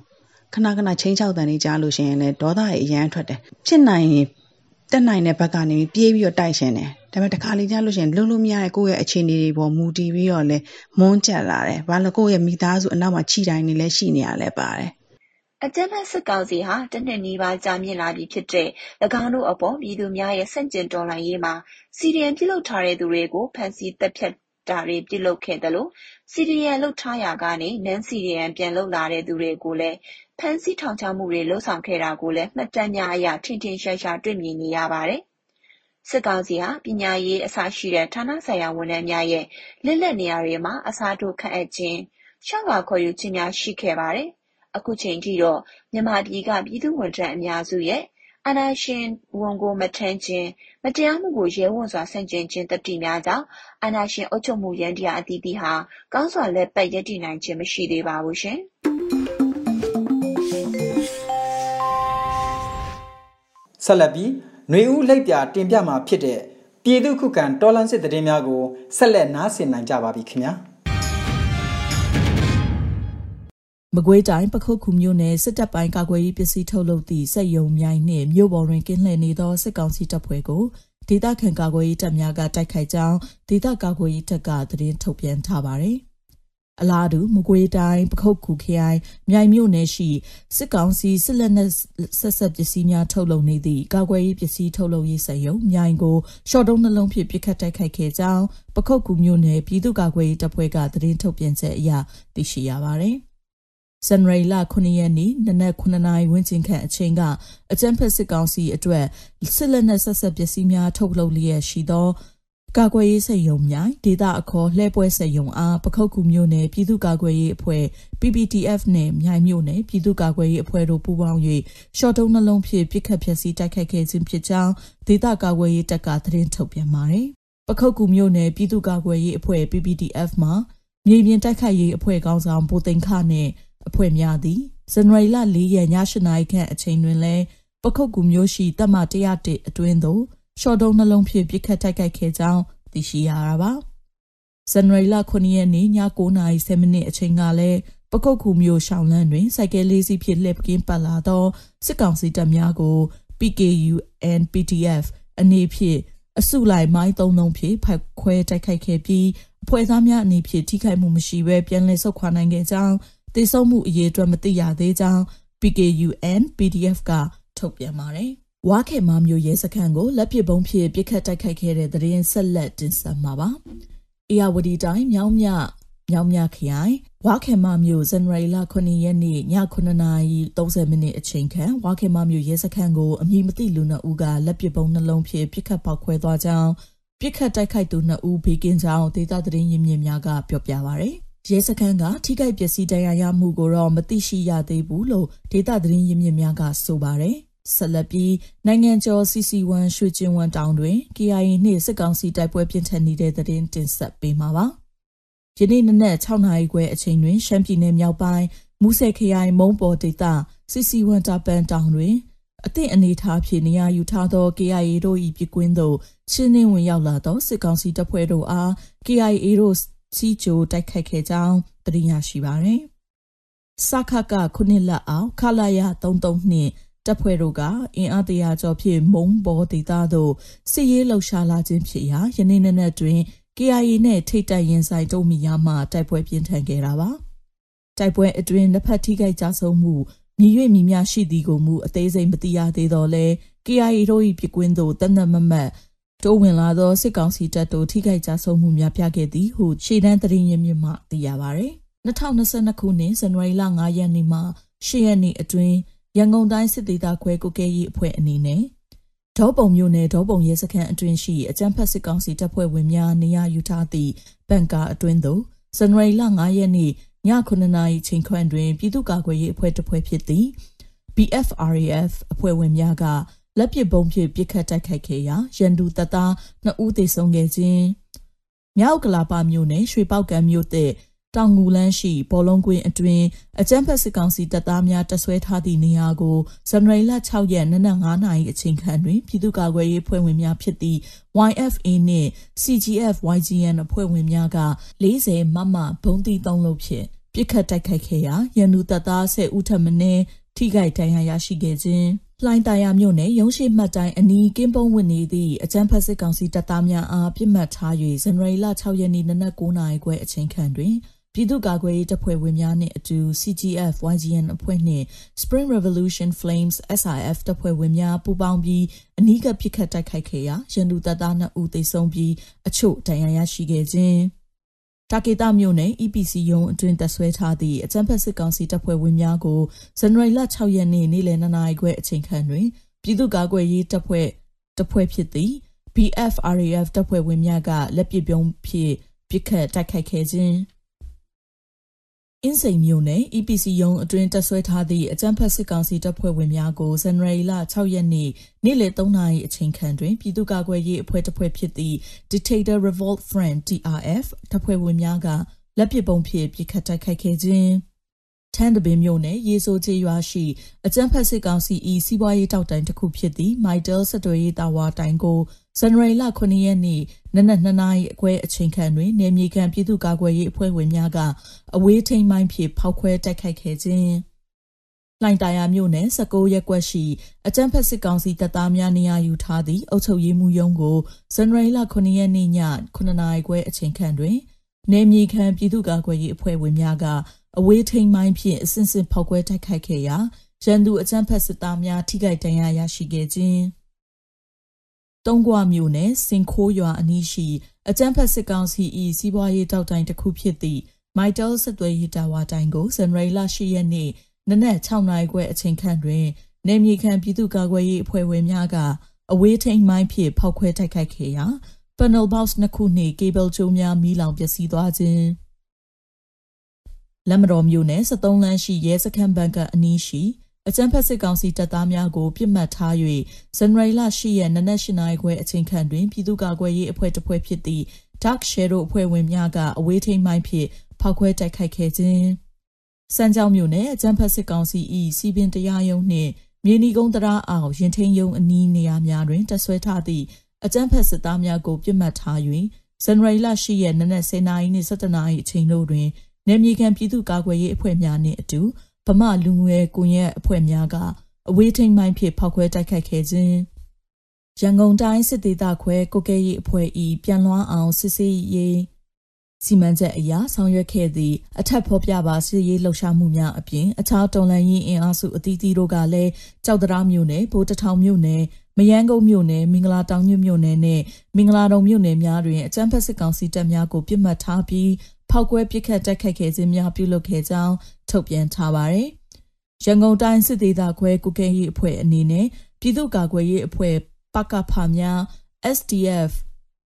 [0.54, 4.26] ခဏခဏချင်းချောက်တန်နေကြလို့ရှိရင်လည်းဒေါသတွေအရန်ထွက်တယ်ဖြစ်နိုင်ရင်
[4.92, 10.58] တက်နိုင်တဲ့ဘက်ကနေပြေးပြီးတော့တိုက်ရှင်တယ်ဒါပေမဲ့တခါလေကြားလို့ရှိရင်လုံးလုံးမရတဲ့ကိုယ့်ရဲ့အခြေအနေတွေပေါ်မူတည်ပြီးတော့လဲ
[10.98, 14.90] မွန်းကျက်လာတယ်ဘာလို့ကိုယ့်ရဲ့မိသားစုအနောက်မှာခြိတိုင်းနေလဲရှိနေရလဲပါတယ်
[15.64, 18.68] အကြမ်းဖက်စစ်ကောင်စီဟာတနှစ်နီးပါးကြာမြင့်လာပြီဖြစ်တဲ့၎
[19.22, 21.54] င်းတို့အပေါ်ပြည်သူများရဲ့ဆန့်ကျင်တော်လှန်ရေးမှာ
[21.98, 24.34] CDM ပြုလုပ်ထားတဲ့သူတွေကိုဖမ်းဆီးသတ်ဖြတ်
[24.68, 25.86] တာတွေပြုလုပ်ခဲ့သလို
[26.32, 29.96] CDM လုပ်ထားရာကနေ Non-CDM ပြန်လုပ်လာတဲ့သူတွေကိုလည်း
[30.44, 35.20] ဖမ်းဆီးထောင်ချမှုတွေ လုပ်ဆောင်ခဲ့တာကိုလည်း မှတ်တမ်းများအရ ထင်ထင်ရှားရှား တွေ့မြင်နေရပါတယ်။
[36.08, 39.44] စစ်ကောင်စီဟာ ပညာရေး အစရှိတဲ့ ဌာနဆိုင်ရာ ဝန်ထမ်းများရဲ့
[39.84, 41.98] လစ်လပ်နေရာတွေမှာ အစားထိုး ခန့်အပ်ခြင်း၊
[42.46, 44.28] လျှောက်လွှာခေါ်ယူခြင်းများ ရှိခဲ့ပါတယ်။
[44.76, 45.60] အခုချိန်ထိတော့
[45.92, 48.02] မြန်မာပြည်က ပြည်သူ့ဝန်ထမ်းအများစုရဲ့
[48.46, 49.04] အာဏာရှင်
[49.40, 50.46] ဝန်ကို မထမ်းခြင်း၊
[50.82, 53.44] မတရားမှုကို ရဲဝံ့စွာ ဆန့်ကျင်ခြင်း သတ္တိများကြောင့်
[53.82, 55.72] အာဏာရှင်အုပ်ချုပ်မှု ယန္တရားအသီးသီးဟာ
[56.12, 58.60] ကောင်းစွာ လည်ပတ် ရပ်တည်နိုင်ခြင်း မရှိသေးပါဘူးရှင်။
[63.84, 64.30] ဆက်လက်ပြီး
[64.70, 66.40] ຫນွေဦးလိပ်ပြတင်ပြမှာဖြစ်တဲ့
[66.84, 68.62] ပြည်သူခုခံတော်လှန်စစ်တရင်များကို
[68.96, 70.52] ဆက်လက်နားဆင်နိုင်ကြပါပြီခင်ဗျာ။
[73.96, 80.62] မကွေးတိုင်းပခုတ်ခုမြို့နယ်စစ်တပ်ပိုင်းကာကွယ်ရေးပစ္စည်းထုတ်လုပ်သည့်စက်ယုံမြိုင်နှင့်မြို့ပေါ်တွင်ကင်းလှည့်နေသောစစ်ကောင်စီတပ်ဖွဲ့ကို
[81.08, 83.16] ဒေသခံကာကွယ်ရေးတပ်များကတိုက်ခိုက်ကြောင်း
[83.48, 85.98] ဒေသကာကွယ်ရေးတပ်ကသတင်းထုတ်ပြန်ထားပါတယ်။
[86.80, 88.98] အလားတူမကွေးတိုင်းပခုတ်ခုခရိုင်
[89.30, 90.10] မြိုင်မြို့နယ်ရှိ
[90.56, 91.70] စစ်ကောင်စီစစ်လက်နက်
[92.20, 96.16] ဆက်ဆက်ပစ္စည်းများထုတ်လုပ်နေသည့်ကာကွယ်ရေးပစ္စည်းထုတ်လုပ်ရေးစက်ရုံမြိုင်ကို
[96.50, 98.44] ရှော့တုံးနှလုံးဖြင့်ပစ်ခတ်တိုက်ခိုက်ခဲ့ကြောင်း
[98.76, 101.90] ပခုတ်ကူမြို့နယ်ပြည်သူ့ကာကွယ်ရေးတပ်ဖွဲ့ကသတင်းထုတ်ပြန်ချက်အရ
[102.34, 103.16] သိရှိရပါတယ်။
[104.06, 107.22] ဇန်နဝါရီလ9ရက်နေ့နနက်9နာရီဝန်းကျင်ခန့်အချိန်က
[107.72, 109.06] အကြမ်းဖက်စစ်ကောင်စီအတွက်
[109.54, 112.08] စစ်လက်နက်ဆက်ဆက်ပစ္စည်းများထုတ်လုပ်လျက်ရှိသော
[112.78, 117.84] ကာကွယ်ရေးစက်ရုံများဒေတာအခေါ်လှဲပွဲစက်ရုံအားပခုတ်ကူမြို့နယ်ပြည်သူ့ကာကွယ်ရေးအဖွဲ့
[118.20, 121.40] PPTF နဲ့မြိုင်မြို့နယ်ပြည်သူ့ကာကွယ်ရေးအဖွဲ့တို့ပူးပေါင်း၍
[121.98, 124.72] ရှော့တုံးနှလုံးဖြင့်ပြစ်ခတ်ဖျက်ဆီးတိုက်ခိုက်ခဲ့ခြင်းဖြစ်ကြောင်း
[125.06, 127.26] ဒေတာကာကွယ်ရေးတပ်ကသတင်းထုတ်ပြန်ပါတယ်။
[127.68, 130.52] ပခုတ်ကူမြို့နယ်ပြည်သူ့ကာကွယ်ရေးအဖွဲ့ PPTF မှာ
[131.06, 133.48] မြေပြင်တိုက်ခိုက်ရေးအဖွဲ့ကောင်းဆောင်ဗိုလ်သိန်းခနဲ့
[133.88, 134.60] အဖွဲ့များသည်
[134.92, 137.44] ဇန်နဝါရီလ၄ရက်ည၈နာရီခန့်အချိန်တွင်လည်း
[137.82, 140.22] ပခုတ်ကူမျိုးရှိတပ်မ101အတွင်းသို့
[140.60, 143.72] ရှော့တုံးနှလုံးဖြင့်ပြစ်ခတ်တိုက်ခိုက်ခဲ့ကြောင်းသိရှိရတာပါ
[144.70, 145.88] ဇန်နဝါရီလ9ရက်နေ့ည
[146.38, 147.78] 9:10မိနစ်အချိန်ကလည်း
[148.12, 151.44] ပကုတ်ခုမျိုးရှောင်းလန်းတွင်စိုက်ကဲလေးစီးဖြင့်လှည့်ကင်းပတ်လာသော
[151.86, 152.98] စစ်ကောင်စီတပ်များကို
[153.38, 153.94] PKU
[154.32, 155.04] and PDF
[155.40, 156.00] အနေဖြင့်
[156.38, 159.26] အစုလိုက်မိုင်းသုံးလုံးဖြင့်ဖက်ခွဲတိုက်ခိုက်ခဲ့ပြီး
[159.62, 162.94] အဖွဲ့သားများအနေဖြင့်ထိခိုက်မှုမရှိဘဲပြန်လည်ဆုတ်ခွာနိုင်ခဲ့ကြောင်း
[163.34, 165.22] သေဆုံးမှုအရေးအတွက်မသိရသေးကြောင်း
[165.60, 167.10] PKUN PDF က
[167.58, 168.32] ထုတ်ပြန်ပါတယ်။
[168.70, 173.48] ဝါခေမာမျိုးရဲစခန်းကိုလက်ပစ်ပုံးဖြင့်ပစ်ခတ်တိုက်ခိုက်ခဲ့တဲ့တဲ့ရင်ဆက်လက်တင်ဆက်မှာပါ။
[174.30, 175.48] အေယာဝတီတိုင်းမြောင်းမြ
[176.10, 176.94] မြောင်းမြခရိုင်
[177.26, 179.40] ဝါခေမာမျိုးဇန်နဝါရီလ9ရက်နေ့ည
[180.14, 186.70] 9:30မိနစ်အချိန်ခန့်ဝါခေမာမျိုးရဲစခန်းကိုအမည်မသိလူနှစ်ဦးကလက်ပစ်ပုံးနှလုံးဖြင့်ပစ်ခတ်ပေါက်ခွဲသွားကြောင်း
[187.20, 191.14] ပစ်ခတ်တိုက်ခိုက်သူနှစ်ဦးဘေးကင်းကြောင်းဒေသသတင်းရင်းမြစ်များကပြောပြပါရယ်။
[191.50, 197.36] ရဲစခန်းကထိခိုက်ပျက်စီးတရားရမှုကိုတော့မသိရှိရသေးဘူးလို့ဒေတာသတင်းရင်းမြစ်များကဆိုပါတယ်
[197.74, 198.34] ဆက်လက်ပြီး
[198.66, 204.66] နိုင်ငံကျော် CC1 ရွှေကျင်ဝမ်တောင်တွင် KIA နှင့်စစ်ကောင်စီတိုက်ပွဲပြင်းထန်နေတဲ့သတင်းတင်ဆက်ပေးမှာပါ။
[205.58, 208.46] ယနေ့နနက်6နာရီခွဲအချိန်တွင်ရှမ်းပြည်နယ်မြောက်ပိုင်း
[208.82, 210.24] မူဆယ်ခရိုင်မုံပေါ်ဒေသ
[210.72, 212.14] CC1 တာပန်တောင်တွင်
[212.66, 215.96] အသည့်အနေထားဖြင့်နေရာယူထားသော KIA တို့၏ပြကွင်းသို့
[216.30, 218.70] ချင်းနှင်းဝင်ရောက်လာသောစစ်ကောင်စီတပ်ဖွဲ့တို့အား
[219.06, 219.74] KIA တို့
[220.16, 222.80] စီဂျိုတိုက်ခိုက်ခဲ့ကြောင်းသိရရှိပါသည်။
[223.88, 226.70] စခကခုနှစ်လက်အောင်ခလာရ33နှင့်
[227.06, 227.62] တပ်ဖွဲ့တို့က
[227.96, 230.32] အင်အားတရာကျော်ဖြင့်မုံဘောဒေသသို့
[230.72, 233.18] စစ်ရေးလှုပ်ရှားလာခြင်းဖြစ်ရာယနေ့နေ့နဲ့တွင်
[233.58, 237.10] KIA နဲ့ထိတ်တိုက်ရင်ဆိုင်တုံးမီရမှတိုက်ပွဲပြင်းထန်ခဲ့တာပါ
[237.98, 239.94] တိုက်ပွဲအတွင်းနှစ်ဖက်ထိခိုက်ကြဆုံးမှု
[240.38, 243.26] မြည်၍မြည်များရှိသည်ကိုမူအသေးစိတ်မသိရသေးတော့လဲ
[243.66, 245.70] KIA တို့၏ပြကွင်းသို့တနက်မမတ်
[246.24, 251.72] တိုးဝင်လာသောစစ်ကောင်စီတပ်တို့ထိခိုက်ကြဆုံးမှုများပြခဲ့သည်ဟုရှေ့တန်းသတင်းရင်းမြစ်မှသိရပါသည်
[252.06, 254.40] 2022ခုနှစ်ဇန်နဝါရီလ9ရက်နေ့မှ
[254.86, 255.76] 10ရက်နေ့အတွင်း
[256.18, 258.62] ရန်ကုန်တိုင်းစစ်ဒေသခွဲကုကဲရေးအဖွဲ့အနေနဲ့
[259.38, 264.12] ဒေါပုံမြို့နယ်ဒေါပုံရဲစခန်းအတွင်းရှိအကြမ်းဖက်စစ်ကောင်စီတပ်ဖွဲ့ဝင်များနေရာယူထားသည့်
[264.48, 265.40] ဘန်ကာအတွင်းသို့
[265.76, 266.92] ဇန်နဝါရီလ9ရက်နေ့ည
[267.48, 270.48] 9နာရီချိန်ခွင်တွင်ပြည်သူ့ကာကွယ်ရေးအဖွဲ့တစ်ဖွဲ့ဖြစ်သည့်
[271.16, 273.04] BFRAF အဖွဲ့ဝင်များက
[273.58, 276.32] လက်ပစ်ပုံးဖြင့်ပစ်ခတ်တိုက်ခိုက်ခဲ့ရာရန်သူတပ်သား
[276.64, 277.84] 2ဦးသေဆုံးခဲ့ခြင်း
[278.78, 280.90] မြောက်ကလာပမြို့နယ်ရွှေပောက်ကံမြို့တဲ့
[281.36, 283.24] တောင်ငူလန်းရှိဘောလုံးကွင်းအတွင်း
[283.60, 286.36] အကြမ်းဖက်စစ်ကောင်စီတပ်သားများတဆွဲထားသည့်နေရာကို
[286.68, 290.98] ဇန်နဝါရီလ6ရက်နနက်9နာရီအချိန်ခန့်တွင်ပြည်သူ့ကာကွယ်ရေးဖွဲ့ဝင်များဖြစ်သည့်
[291.48, 292.28] YFA နှင့်
[292.62, 294.58] CGF YGN အဖွဲ့ဝင်များက
[295.02, 300.22] 40မမဘုံတီ3လုံးဖြင့်ပြစ်ခတ်တိုက်ခိုက်ခဲ့ရာရန်သူတပ်သား10ဦးထပ်မင်း
[300.56, 302.08] ထိခိုက်ဒဏ်ရာရရှိခဲ့ခြင်း
[302.44, 310.94] လှိုင်းတာယာမြို့နယ်ရုံးရှိမှတ်တိုင်းအနီးကင်းပုံးဝင်နေသည့်အကြမ်းဖက်စစ်ကောင်စီတပ်သားများအားပြစ်မှတ်ထား၍ဇန်နဝါရီလ6ရက်နေ့နနက်9:00နာရီခွဲအချိန်ခန့်တွင်
[311.34, 315.04] ပြည်သူ့ကာကွယ်ရေးတပ်ဖွဲ့ဝင်များနှင့်အတူ CGF YGN အဖွဲ့နှင့်
[315.42, 318.84] Spring Revolution Flames SIF တပ်ဖွဲ့ဝင်များပူးပေါင်းပြီး
[319.18, 322.32] အနီးကပ်ပစ်ခတ်တိုက်ခိုက်ခဲ့ရာရန်သူတပ်သား2ဦးသေဆုံးပြီး
[322.68, 324.20] အချို့ဒဏ်ရာရရှိခဲ့ခြင်း
[325.10, 329.60] တာကေတာမြို့နယ် EPC ရုံးအတွင်းတပ်ဆွဲထားသည့်အကြမ်းဖက်စစ်ကောင်စီတပ်ဖွဲ့ဝင်များကို
[330.00, 332.66] ဇန်နဝါရီလ6ရက်နေ့နေ့လယ်2နာရီခွဲအချိန်ခန့်တွင်
[333.02, 334.28] ပြည်သူ့ကာကွယ်ရေးတပ်ဖွဲ့
[334.78, 335.54] တပ်ဖွဲ့ဖြစ်သည့်
[335.94, 338.94] BFRAF တပ်ဖွဲ့ဝင်များကလက်ပစ်ပြုံးဖြင့်
[339.30, 340.56] ပစ်ခတ်တိုက်ခိုက်ခဲ့ခြင်း
[342.44, 348.30] အင်းစိန်မြို့နယ် EPC ရုံးအတွင်း တပ်ဆွဲထားသည့် အကြမ်းဖက်စစ်ကောင်စီတပ်ဖွဲ့ဝင်များကို ဇန်နဝါရီလ6ရက်နေ့
[348.64, 351.96] နေ့လယ်3နာရီအချိန်ခန့်တွင် ပြည်သူ့ကာကွယ်ရေးအဖွဲ့တစ်ဖွဲ့ဖြစ်သည့်
[352.32, 355.28] Dictator Revolt Front TRF တပ်ဖွဲ့ဝင်များက
[355.78, 357.72] လက်ပစ်ပုံဖြင့် ပစ်ခတ်တိုက်ခိုက်ခဲ့ခြင်း
[358.54, 360.44] ထန်းတပင်မြို့နယ် ရေဆိုချေရွာရှိ
[360.86, 361.74] အကြမ်းဖက်စစ်ကောင်စီ၏
[362.06, 365.38] စီးပွားရေးတောက်တိုင်တစ်ခုဖြစ်သည့် Mitel စတွယ်ရေးတာဝါတိုင်ကို
[365.78, 367.00] ဇန်နဝါရီလ9ရက်နေ့
[367.34, 371.18] နနက်2နာရီအခွဲအချိန်ခန့်တွင်နေမြေခံပြည်သူ့ကာကွယ်ရေးအဖွဲ့ဝင်များက
[371.76, 374.14] အဝေးထိန်မိုင်းဖြင့်ဖောက်ခွဲတိုက်ခိုက်ခဲ့ခြင်း
[375.22, 377.04] လှိုင်တာယာမြို့နယ်16ရက်ကွက်ရှိ
[377.46, 380.98] အကြမ်းဖက်စစ်ကောင်စီတပ်သားများနေရာယူထားသည့်အုပ်ချုပ်ရေးမှူးရုံးကို
[381.34, 382.48] ဇန်နဝါရီလ9ရက်နေ့ည
[382.96, 384.36] 9နာရီခွဲအချိန်ခန့်တွင်
[384.92, 387.04] နေမြေခံပြည်သူ့ကာကွယ်ရေးအဖွဲ့ဝင်များက
[387.58, 390.16] အဝေးထိန်မိုင်းဖြင့်အစင်စင်ဖောက်ခွဲတိုက်ခိုက်ခဲ့ရာ
[390.64, 393.62] ရန်သူအကြမ်းဖက်စစ်သားများထိခိုက်ဒဏ်ရာရရှိခဲ့ခြင်း
[395.26, 397.48] တုံးကွမြို့နယ်စင်ခိုးရွာအနီးရှိ
[397.88, 398.84] အကြမ်းဖက်စစ်ကောင်စီ၏
[399.18, 400.80] စီးပွားရေးတောက်တိုင်တစ်ခုဖြစ်သည့်
[401.16, 404.10] မိုက်တယ်ဆက်သွယ်ရေးတာဝါတိုင်ကိုဇန်နဝါရီလ10ရက်နေ့
[404.48, 406.26] နနက်6နာရီခွဲအချိန်ခန့်တွင်
[406.68, 408.76] နေမြေခံပြည်သူ့ကာကွယ်ရေးအဖွဲ့ဝင်များက
[409.32, 411.46] အဝေးထိန်မိုင်းဖြင့်ဖောက်ခွဲတိုက်ခိုက်ခဲ့ရာ
[411.98, 415.26] panel box နှစ်ခုနှင့် cable ကျိုးများမီးလောင်ပျက်စီးသွားခြင်း
[417.28, 420.22] လက်မတော်မြို့နယ်73လမ်းရှိရဲစခန်းဘန်ကအနီးရှိ
[420.68, 422.94] အကြမ်းဖက်စစ်ကောင်စီတပ်သားများကိုပြစ်မှတ်ထား၍
[423.56, 427.84] ဇန်နဝါရီလ10ရက်နနက်၈နာရီခွဲအချိန်ခန့်တွင်ပြည်သူ့ကာကွယ်ရေးအဖွဲ့တစ်ဖွဲ့ဖြစ်သည့်
[428.24, 430.68] Dark Shadow အဖွဲ့ဝင်များကအဝေးထိန်မိုင်းဖြင့်
[431.00, 432.26] ဖောက်ခွဲတိုက်ခိုက်ခဲ့ခြင်း
[433.16, 434.80] စံကြောင်းမြို့နယ်အကြမ်းဖက်စစ်ကောင်စီ၏
[435.18, 436.30] စီပင်တရားရုံးနှင့်
[436.64, 440.24] မြေနီကုန်းတရားအောင်ရင်ထိန်ရုံအနီးနေရာများတွင်တဆွဲထားသည့်
[440.64, 442.38] အကြမ်းဖက်စစ်သားများကိုပြစ်မှတ်ထား၍
[443.04, 446.08] ဇန်နဝါရီလ10ရက်နနက်10:00နာရီနှင့်17:00နာရီအချိန်တို့တွင်
[446.48, 448.60] နေမြေခံပြည်သူ့ကာကွယ်ရေးအဖွဲ့များနှင့်အတူ
[449.06, 450.96] ဗမာလူငယ်ကွန်ရက်အဖွဲ့များက
[451.50, 453.56] အဝေးထိန်မိုင်းဖြင့်ဖောက်ခွဲတိုက်ခိုက်ခဲ့ခြင်း
[454.60, 456.86] ရန်ကုန်တိုင်းစစ်ဒေသခွဲကိုကဲရေးအဖွဲ့၏
[457.24, 458.78] ပြန်လွှမ်းအောင်စစ်ဆေးရေး
[459.64, 466.30] စီမံချက်အရဆောင်ရွက်ခဲ့သည့်အထက်ဖော်ပြပါစစ်ရေးလှုပ်ရှားမှုများအပြင်အခြားတော်လှန်ရေးအင်အားစုအသီးသီးတို့ကလည်း
[466.64, 468.42] ကြောက်တရားမြို့နယ်ဗိုလ်တထောင်မြို့နယ်
[468.78, 471.00] မယန်းကုန်းမြို့နယ်မင်္ဂလာတောင်ညွမြို့နယ်နဲ့
[471.36, 474.88] မင်္ဂလာတုံမြို့နယ်များတွင်အကြမ်းဖက်စစ်ကောင်စီတပ်များကိုပြစ်မှတ်ထားပြီး
[475.34, 477.74] ဖောက်ကွဲပစ်ခတ်တိုက်ခိုက်ခဲ့ခြင်းများပြုလုပ်ခဲ့ကြောင်း
[478.10, 479.08] ထုတ်ပြန်ထားပါတယ်။
[479.84, 482.46] ရန်ကုန်တိုင်းစစ်ဒေသခွဲကုကဲရေးအဖွဲ့အနေနဲ့
[482.80, 483.94] ပြည်သူ့ကာကွယ်ရေးအဖွဲ့
[484.34, 485.20] ပကဖာများ
[485.76, 486.30] SDF